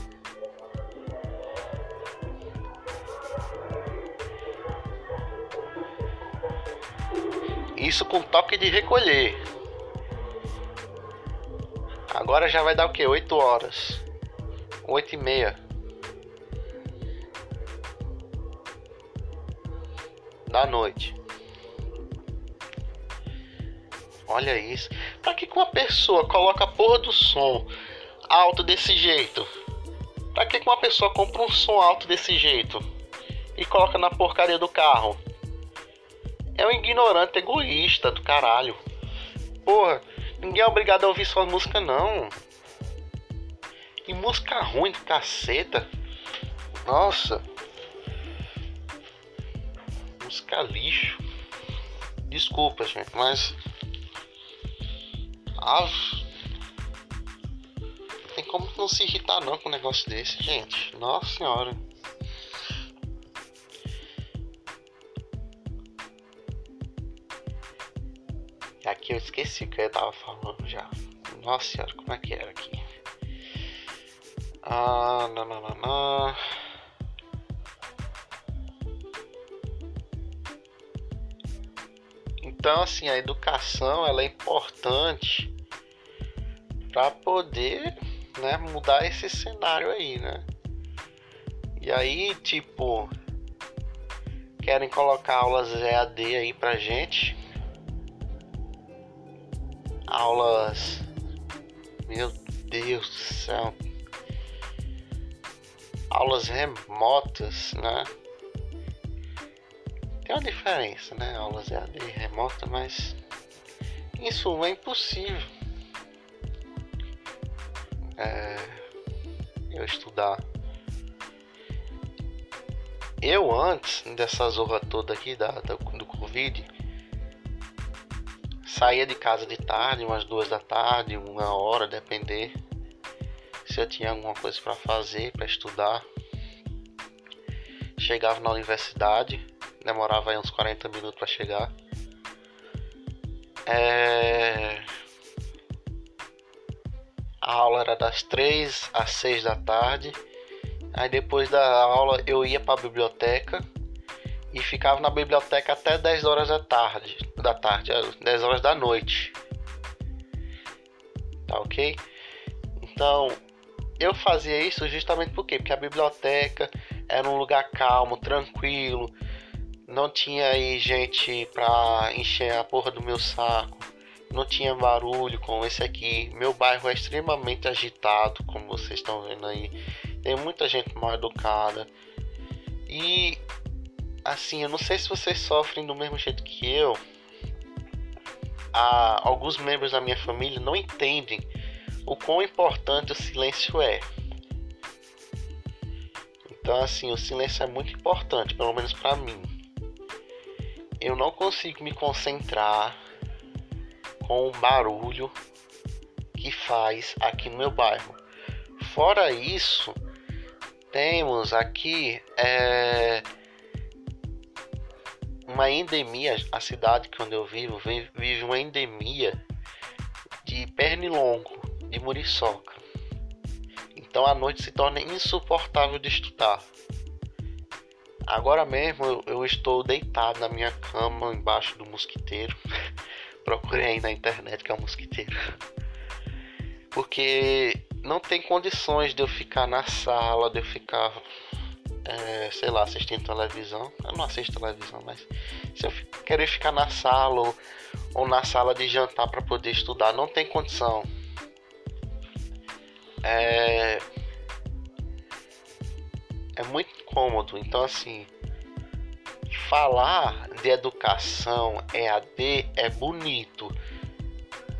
Isso 7.75 8.05
com 8.05 8.21
toque 8.21 8.57
de 8.57 8.69
recolher. 8.69 9.35
Agora 12.13 12.47
já 12.47 12.61
vai 12.61 12.75
dar 12.75 12.85
o 12.85 12.91
que? 12.91 13.05
8 13.05 13.35
horas 13.35 13.99
oito 14.89 15.13
e 15.13 15.17
meia. 15.17 15.55
Da 20.47 20.65
noite. 20.65 21.18
Olha 24.29 24.59
isso. 24.59 24.89
Pra 25.23 25.33
que 25.33 25.49
uma 25.51 25.65
pessoa 25.65 26.27
coloca 26.27 26.63
a 26.63 26.67
porra 26.67 26.99
do 26.99 27.11
som 27.11 27.65
alto 28.29 28.61
desse 28.61 28.95
jeito? 28.95 29.45
Pra 30.35 30.45
que 30.45 30.59
uma 30.59 30.77
pessoa 30.77 31.11
compra 31.11 31.41
um 31.41 31.49
som 31.49 31.81
alto 31.81 32.07
desse 32.07 32.37
jeito? 32.37 32.79
E 33.57 33.65
coloca 33.65 33.97
na 33.97 34.11
porcaria 34.11 34.59
do 34.59 34.67
carro? 34.67 35.17
É 36.55 36.65
um 36.65 36.71
ignorante 36.71 37.39
egoísta 37.39 38.11
do 38.11 38.21
caralho. 38.21 38.77
Porra, 39.65 39.99
ninguém 40.39 40.61
é 40.61 40.67
obrigado 40.67 41.05
a 41.05 41.07
ouvir 41.07 41.25
sua 41.25 41.45
música 41.47 41.81
não. 41.81 42.29
E 44.07 44.13
música 44.13 44.61
ruim 44.61 44.91
do 44.91 44.99
caceta. 44.99 45.89
Nossa. 46.85 47.43
Música 50.23 50.61
lixo. 50.61 51.17
Desculpa, 52.27 52.85
gente, 52.85 53.09
mas. 53.15 53.55
Ah, 55.61 55.89
tem 58.35 58.45
como 58.45 58.69
não 58.77 58.87
se 58.87 59.03
irritar 59.03 59.41
não 59.41 59.57
com 59.57 59.69
um 59.69 59.71
negócio 59.71 60.09
desse, 60.09 60.41
gente. 60.41 60.95
Nossa 60.97 61.37
senhora. 61.37 61.77
Aqui 68.85 69.13
eu 69.13 69.17
esqueci 69.17 69.65
o 69.65 69.69
que 69.69 69.81
eu 69.81 69.91
tava 69.91 70.11
falando 70.13 70.65
já. 70.67 70.89
Nossa 71.43 71.65
senhora, 71.65 71.93
como 71.93 72.13
é 72.13 72.17
que 72.17 72.33
era 72.33 72.49
aqui? 72.49 72.71
Ah, 74.63 75.27
não, 75.33 75.45
Então, 82.59 82.81
assim, 82.81 83.07
a 83.07 83.17
educação 83.17 84.05
ela 84.05 84.21
é 84.21 84.25
importante 84.25 85.55
para 86.91 87.09
poder, 87.09 87.97
né, 88.37 88.57
mudar 88.57 89.05
esse 89.05 89.29
cenário 89.29 89.89
aí, 89.89 90.19
né? 90.19 90.43
E 91.81 91.89
aí, 91.89 92.35
tipo, 92.35 93.09
querem 94.61 94.89
colocar 94.89 95.37
aulas 95.37 95.71
EAD 95.73 96.35
aí 96.35 96.53
pra 96.53 96.75
gente. 96.75 97.37
Aulas 100.05 100.99
Meu 102.07 102.29
Deus 102.69 103.07
do 103.07 103.15
céu 103.15 103.73
aulas 106.09 106.47
remotas, 106.47 107.73
né? 107.73 108.03
Tem 110.29 110.35
uma 110.35 110.43
diferença, 110.43 111.15
né? 111.15 111.35
Aulas 111.37 111.71
EAD 111.71 111.97
remota, 112.11 112.67
mas 112.67 113.15
isso 114.21 114.63
é 114.63 114.69
impossível. 114.69 115.41
É, 118.15 118.55
eu 119.71 119.83
estudar. 119.83 120.37
Eu 123.19 123.51
antes 123.51 124.03
dessa 124.15 124.47
zorra 124.51 124.79
toda 124.79 125.15
aqui 125.15 125.35
da, 125.35 125.49
da 125.49 125.73
do 125.73 126.05
Covid, 126.05 126.63
saía 128.67 129.07
de 129.07 129.15
casa 129.15 129.47
de 129.47 129.57
tarde, 129.57 130.05
umas 130.05 130.25
duas 130.25 130.47
da 130.47 130.59
tarde, 130.59 131.17
uma 131.17 131.55
hora, 131.55 131.87
depender 131.87 132.53
se 133.65 133.81
eu 133.81 133.89
tinha 133.89 134.11
alguma 134.11 134.35
coisa 134.35 134.61
para 134.61 134.75
fazer, 134.75 135.31
para 135.31 135.47
estudar. 135.47 136.05
Chegava 137.97 138.39
na 138.39 138.51
universidade, 138.51 139.43
demorava 139.91 140.31
aí 140.31 140.37
uns 140.37 140.51
40 140.51 140.87
minutos 140.89 141.17
para 141.17 141.27
chegar. 141.27 141.71
É... 143.65 144.81
A 147.41 147.53
aula 147.53 147.81
era 147.81 147.95
das 147.95 148.21
3 148.23 148.89
às 148.93 149.11
6 149.11 149.43
da 149.43 149.55
tarde. 149.55 150.11
Aí 150.93 151.09
depois 151.09 151.49
da 151.49 151.65
aula 151.81 152.21
eu 152.27 152.45
ia 152.45 152.59
para 152.59 152.79
a 152.79 152.83
biblioteca 152.83 153.63
e 154.53 154.61
ficava 154.61 154.99
na 154.99 155.09
biblioteca 155.09 155.73
até 155.73 155.97
10 155.97 156.23
horas 156.23 156.47
da 156.49 156.59
tarde, 156.59 157.17
da 157.37 157.53
tarde, 157.53 157.91
10 158.21 158.43
horas 158.43 158.61
da 158.61 158.75
noite. 158.75 159.33
Tá 161.47 161.59
ok? 161.59 161.95
Então, 162.81 163.29
eu 163.99 164.13
fazia 164.13 164.59
isso 164.61 164.87
justamente 164.87 165.33
por 165.33 165.45
quê? 165.45 165.57
Porque 165.57 165.73
a 165.73 165.77
biblioteca 165.77 166.69
era 167.07 167.27
um 167.27 167.37
lugar 167.37 167.69
calmo, 167.71 168.17
tranquilo, 168.17 169.11
não 169.89 170.07
tinha 170.07 170.47
aí 170.51 170.77
gente 170.77 171.49
pra 171.51 172.11
encher 172.15 172.55
a 172.55 172.63
porra 172.63 172.91
do 172.91 173.01
meu 173.01 173.17
saco, 173.17 173.77
não 174.31 174.45
tinha 174.45 174.75
barulho 174.75 175.39
como 175.39 175.65
esse 175.65 175.83
aqui. 175.83 176.29
Meu 176.35 176.53
bairro 176.53 176.87
é 176.87 176.93
extremamente 176.93 177.67
agitado, 177.67 178.43
como 178.43 178.67
vocês 178.67 178.99
estão 178.99 179.23
vendo 179.23 179.47
aí. 179.47 179.71
Tem 180.21 180.35
muita 180.35 180.69
gente 180.69 180.95
mal 180.95 181.15
educada. 181.15 181.87
E 182.87 183.35
assim, 184.23 184.61
eu 184.61 184.69
não 184.69 184.77
sei 184.77 184.99
se 184.99 185.09
vocês 185.09 185.39
sofrem 185.39 185.87
do 185.87 185.95
mesmo 185.95 186.19
jeito 186.19 186.43
que 186.43 186.71
eu. 186.71 186.95
Ah, 188.71 189.19
alguns 189.23 189.57
membros 189.57 189.91
da 189.91 189.99
minha 189.99 190.17
família 190.17 190.59
não 190.59 190.75
entendem 190.75 191.39
o 192.05 192.15
quão 192.15 192.43
importante 192.43 193.11
o 193.11 193.15
silêncio 193.15 193.81
é. 193.81 193.99
Então, 196.51 196.79
assim, 196.79 197.11
o 197.11 197.17
silêncio 197.17 197.63
é 197.63 197.67
muito 197.67 197.91
importante, 197.91 198.53
pelo 198.53 198.73
menos 198.73 198.93
para 198.93 199.15
mim. 199.15 199.58
Eu 201.01 201.15
não 201.15 201.31
consigo 201.31 201.83
me 201.83 201.93
concentrar 201.93 202.95
com 204.27 204.47
o 204.47 204.51
barulho 204.51 205.31
que 206.37 206.51
faz 206.51 207.15
aqui 207.21 207.49
no 207.49 207.57
meu 207.57 207.71
bairro. 207.71 208.15
Fora 208.93 209.31
isso, 209.31 209.93
temos 210.91 211.53
aqui 211.53 212.21
é, 212.37 213.23
uma 215.47 215.69
endemia, 215.69 216.35
a 216.51 216.59
cidade 216.59 217.09
que 217.09 217.21
onde 217.21 217.33
eu 217.33 217.45
vivo 217.45 217.79
vive 217.79 218.43
uma 218.43 218.59
endemia 218.59 219.33
de 220.45 220.67
pernilongo, 220.73 221.61
de 221.89 221.99
muriçoca. 221.99 222.73
Então 223.95 224.25
a 224.25 224.33
noite 224.33 224.63
se 224.63 224.71
torna 224.71 224.99
insuportável 224.99 225.99
de 225.99 226.07
estudar. 226.07 226.61
Agora 228.29 228.63
mesmo 228.63 229.23
eu, 229.25 229.43
estou 229.43 229.83
deitado 229.83 230.39
na 230.39 230.47
minha 230.47 230.71
cama 230.71 231.33
embaixo 231.33 231.75
do 231.79 231.85
mosquiteiro. 231.85 232.55
Procurei 233.43 233.85
aí 233.85 233.99
na 233.99 234.11
internet 234.11 234.63
que 234.63 234.71
é 234.71 234.75
um 234.75 234.81
mosquiteiro. 234.81 235.35
Porque 236.91 237.73
não 238.03 238.19
tem 238.19 238.39
condições 238.39 239.15
de 239.15 239.23
eu 239.23 239.27
ficar 239.27 239.65
na 239.65 239.83
sala, 239.83 240.51
de 240.51 240.59
eu 240.59 240.63
ficar 240.63 241.11
é, 242.05 242.51
sei 242.51 242.69
lá, 242.69 242.83
assistindo 242.83 243.23
televisão. 243.23 243.91
Eu 244.05 244.13
não 244.13 244.25
assisto 244.25 244.59
televisão, 244.59 245.01
mas 245.03 245.27
se 245.75 245.87
eu 245.87 245.91
querer 246.23 246.45
ficar 246.45 246.71
na 246.71 246.87
sala 246.87 247.41
ou, 247.41 247.55
ou 248.13 248.27
na 248.27 248.43
sala 248.43 248.75
de 248.75 248.87
jantar 248.87 249.27
para 249.27 249.41
poder 249.41 249.71
estudar, 249.71 250.13
não 250.13 250.27
tem 250.27 250.45
condição. 250.45 251.03
É, 253.23 253.97
é 256.59 256.63
muito 256.63 257.03
cômodo. 257.05 257.57
Então, 257.57 257.83
assim, 257.83 258.27
falar 259.69 260.49
de 260.61 260.69
educação 260.69 261.81
EAD 261.93 262.69
é 262.75 262.89
bonito, 262.89 263.73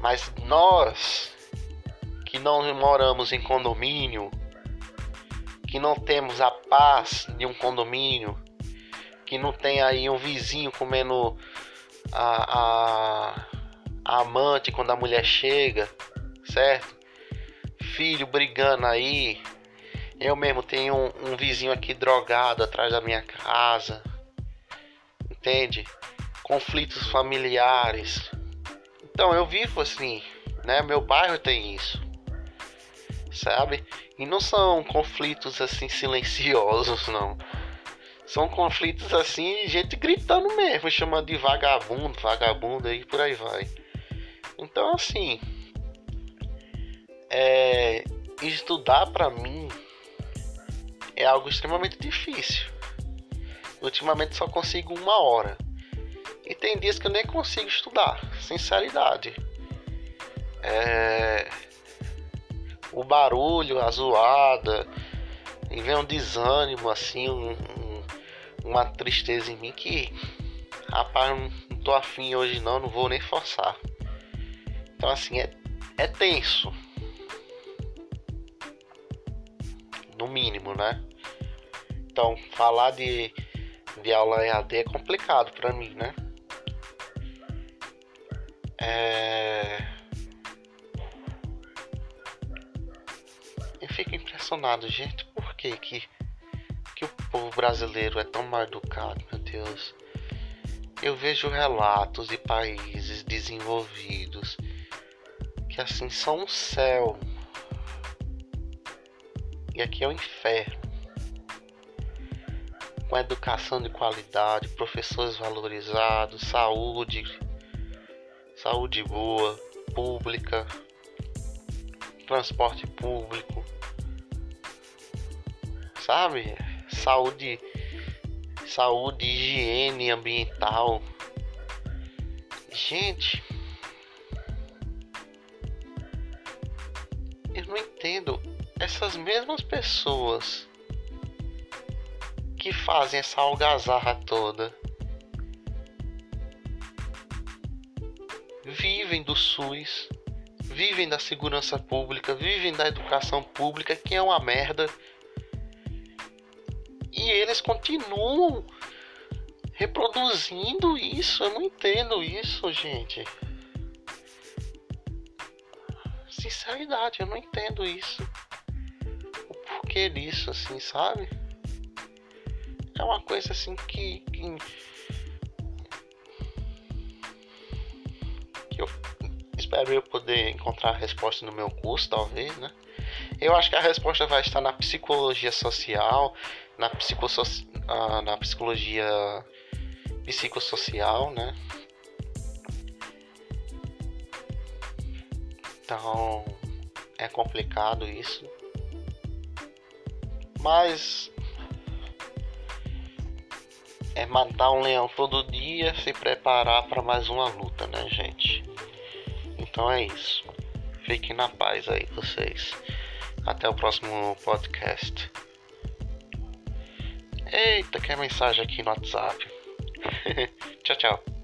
mas 0.01 0.31
nós 0.43 1.33
que 2.25 2.37
não 2.37 2.73
moramos 2.75 3.31
em 3.31 3.41
condomínio 3.41 4.29
que 5.69 5.79
não 5.79 5.95
temos 5.95 6.41
a 6.41 6.49
paz 6.49 7.27
de 7.37 7.45
um 7.45 7.53
condomínio, 7.53 8.35
que 9.25 9.37
não 9.37 9.53
tem 9.53 9.81
aí 9.81 10.09
um 10.09 10.17
vizinho 10.17 10.71
comendo 10.71 11.37
a, 12.11 12.59
a, 12.59 13.45
a 14.03 14.21
amante 14.21 14.71
quando 14.71 14.89
a 14.89 14.95
mulher 14.95 15.23
chega, 15.23 15.87
certo? 16.43 16.97
Filho 17.95 18.25
brigando 18.25 18.87
aí. 18.87 19.39
Eu 20.19 20.35
mesmo 20.35 20.61
tenho 20.61 20.93
um, 20.93 21.31
um 21.31 21.37
vizinho 21.37 21.71
aqui 21.71 21.93
drogado 21.93 22.61
atrás 22.61 22.91
da 22.91 22.99
minha 22.99 23.21
casa, 23.21 24.03
entende? 25.31 25.85
Conflitos 26.43 27.07
familiares. 27.07 28.29
Então 29.01 29.33
eu 29.33 29.45
vivo 29.45 29.79
assim, 29.79 30.21
né? 30.65 30.81
Meu 30.81 30.99
bairro 30.99 31.39
tem 31.39 31.73
isso, 31.73 32.01
sabe? 33.31 33.85
E 34.17 34.25
não 34.25 34.41
são 34.41 34.83
conflitos 34.83 35.61
assim 35.61 35.87
silenciosos, 35.87 37.07
não. 37.07 37.37
São 38.25 38.49
conflitos 38.49 39.13
assim, 39.13 39.65
gente 39.67 39.95
gritando 39.95 40.53
mesmo, 40.55 40.91
chamando 40.91 41.27
de 41.27 41.37
vagabundo, 41.37 42.19
vagabundo 42.19 42.91
e 42.91 43.05
por 43.05 43.21
aí 43.21 43.35
vai. 43.35 43.65
Então 44.57 44.93
assim, 44.93 45.39
é, 47.29 48.03
estudar 48.41 49.09
para 49.11 49.29
mim 49.29 49.69
é 51.21 51.25
algo 51.25 51.49
extremamente 51.49 51.99
difícil. 51.99 52.65
Ultimamente 53.81 54.35
só 54.35 54.47
consigo 54.47 54.93
uma 54.93 55.21
hora. 55.21 55.57
E 56.45 56.55
tem 56.55 56.77
dias 56.77 56.97
que 56.97 57.07
eu 57.07 57.11
nem 57.11 57.25
consigo 57.25 57.67
estudar, 57.67 58.19
sinceridade. 58.41 59.35
É 60.61 61.49
o 62.91 63.03
barulho, 63.03 63.79
a 63.79 63.89
zoada, 63.91 64.87
e 65.69 65.81
vem 65.81 65.95
um 65.95 66.03
desânimo, 66.03 66.89
assim, 66.89 67.29
um, 67.29 67.51
um, 67.51 68.03
uma 68.63 68.85
tristeza 68.85 69.51
em 69.51 69.57
mim 69.57 69.71
que, 69.71 70.11
rapaz, 70.91 71.29
não, 71.29 71.77
tô 71.79 71.93
afim 71.93 72.35
hoje 72.35 72.59
não, 72.59 72.79
não 72.79 72.89
vou 72.89 73.09
nem 73.09 73.19
forçar. 73.19 73.75
Então, 74.95 75.09
assim, 75.09 75.39
é, 75.39 75.51
é 75.97 76.07
tenso. 76.07 76.73
No 80.17 80.27
mínimo, 80.27 80.75
né? 80.75 81.01
Então, 82.19 82.35
falar 82.51 82.91
de, 82.91 83.33
de 84.03 84.11
aula 84.11 84.45
EAD 84.45 84.75
é 84.75 84.83
complicado 84.83 85.53
para 85.53 85.71
mim, 85.71 85.91
né? 85.91 86.13
É 88.77 89.77
fico 93.93 94.15
impressionado, 94.15 94.87
gente. 94.89 95.23
Por 95.27 95.55
que 95.55 95.77
que, 95.77 96.03
que 96.93 97.05
o 97.05 97.09
povo 97.31 97.49
brasileiro 97.55 98.19
é 98.19 98.25
tão 98.25 98.43
mal 98.43 98.63
educado, 98.63 99.23
meu 99.31 99.41
Deus? 99.41 99.95
Eu 101.01 101.15
vejo 101.15 101.47
relatos 101.47 102.27
de 102.27 102.37
países 102.37 103.23
desenvolvidos 103.23 104.57
que 105.69 105.79
assim 105.79 106.09
são 106.09 106.43
um 106.43 106.47
céu. 106.49 107.17
E 109.73 109.81
aqui 109.81 110.03
é 110.03 110.07
o 110.07 110.09
um 110.09 110.13
inferno. 110.13 110.78
Com 113.09 113.17
educação 113.17 113.81
de 113.81 113.89
qualidade, 113.89 114.67
professores 114.69 115.35
valorizados, 115.35 116.41
saúde, 116.43 117.23
saúde 118.55 119.03
boa, 119.03 119.59
pública, 119.95 120.67
transporte 122.27 122.85
público, 122.85 123.65
sabe? 126.05 126.55
Saúde, 126.87 127.59
saúde, 128.67 129.25
higiene 129.25 130.11
ambiental. 130.11 131.01
Gente, 132.71 133.43
eu 137.55 137.65
não 137.65 137.75
entendo 137.75 138.39
essas 138.79 139.15
mesmas 139.15 139.61
pessoas 139.61 140.68
que 142.59 142.73
fazem 142.73 143.19
essa 143.19 143.39
algazarra 143.39 144.15
toda 144.25 144.75
vivem 148.65 149.23
do 149.23 149.35
SUS, 149.35 150.07
vivem 150.61 151.09
da 151.09 151.17
segurança 151.17 151.79
pública, 151.79 152.35
vivem 152.35 152.73
da 152.73 152.87
educação 152.87 153.41
pública, 153.41 153.95
que 153.95 154.13
é 154.13 154.21
uma 154.21 154.39
merda 154.39 154.87
e 157.11 157.29
eles 157.31 157.59
continuam 157.59 158.65
reproduzindo 159.73 160.97
isso. 160.97 161.43
Eu 161.43 161.53
não 161.53 161.61
entendo 161.63 162.23
isso, 162.23 162.71
gente. 162.71 163.23
sinceridade, 166.29 167.19
eu 167.19 167.25
não 167.25 167.35
entendo 167.35 167.83
isso. 167.83 168.23
O 169.49 169.53
porquê 169.53 170.09
disso, 170.09 170.51
assim, 170.51 170.79
sabe? 170.79 171.27
É 172.99 173.03
uma 173.03 173.21
coisa 173.21 173.53
assim 173.53 173.77
que, 173.77 174.19
que, 174.19 174.55
que 178.69 178.81
eu 178.81 178.89
espero 179.57 179.93
eu 179.93 180.01
poder 180.01 180.49
encontrar 180.49 180.89
a 180.89 180.97
resposta 180.97 181.45
no 181.45 181.53
meu 181.53 181.71
curso, 181.71 182.09
talvez, 182.09 182.55
né? 182.57 182.69
Eu 183.39 183.55
acho 183.55 183.69
que 183.69 183.77
a 183.77 183.81
resposta 183.81 184.27
vai 184.27 184.41
estar 184.41 184.59
na 184.59 184.73
psicologia 184.73 185.49
social, 185.49 186.35
na, 186.77 186.89
psicosso 186.89 187.41
ah, 187.87 188.21
na 188.21 188.35
psicologia 188.35 189.07
psicossocial, 190.25 191.31
né? 191.31 191.55
Então 195.85 196.43
é 197.17 197.29
complicado 197.29 198.05
isso. 198.05 198.45
Mas 200.59 201.31
é 204.15 204.25
matar 204.25 204.71
um 204.71 204.81
leão 204.81 205.09
todo 205.15 205.43
dia, 205.51 205.93
se 205.95 206.13
preparar 206.13 206.83
para 206.87 207.01
mais 207.01 207.29
uma 207.29 207.47
luta, 207.49 207.87
né, 207.87 208.07
gente? 208.09 208.63
Então 209.57 209.91
é 209.91 210.05
isso. 210.05 210.43
Fiquem 211.05 211.35
na 211.35 211.49
paz 211.49 211.87
aí, 211.87 212.05
vocês. 212.11 212.75
Até 213.45 213.67
o 213.67 213.73
próximo 213.73 214.35
podcast. 214.43 215.31
Eita, 217.51 217.99
que 217.99 218.15
mensagem 218.15 218.63
aqui 218.63 218.83
no 218.83 218.89
WhatsApp. 218.89 219.47
tchau, 220.83 220.95
tchau. 220.95 221.38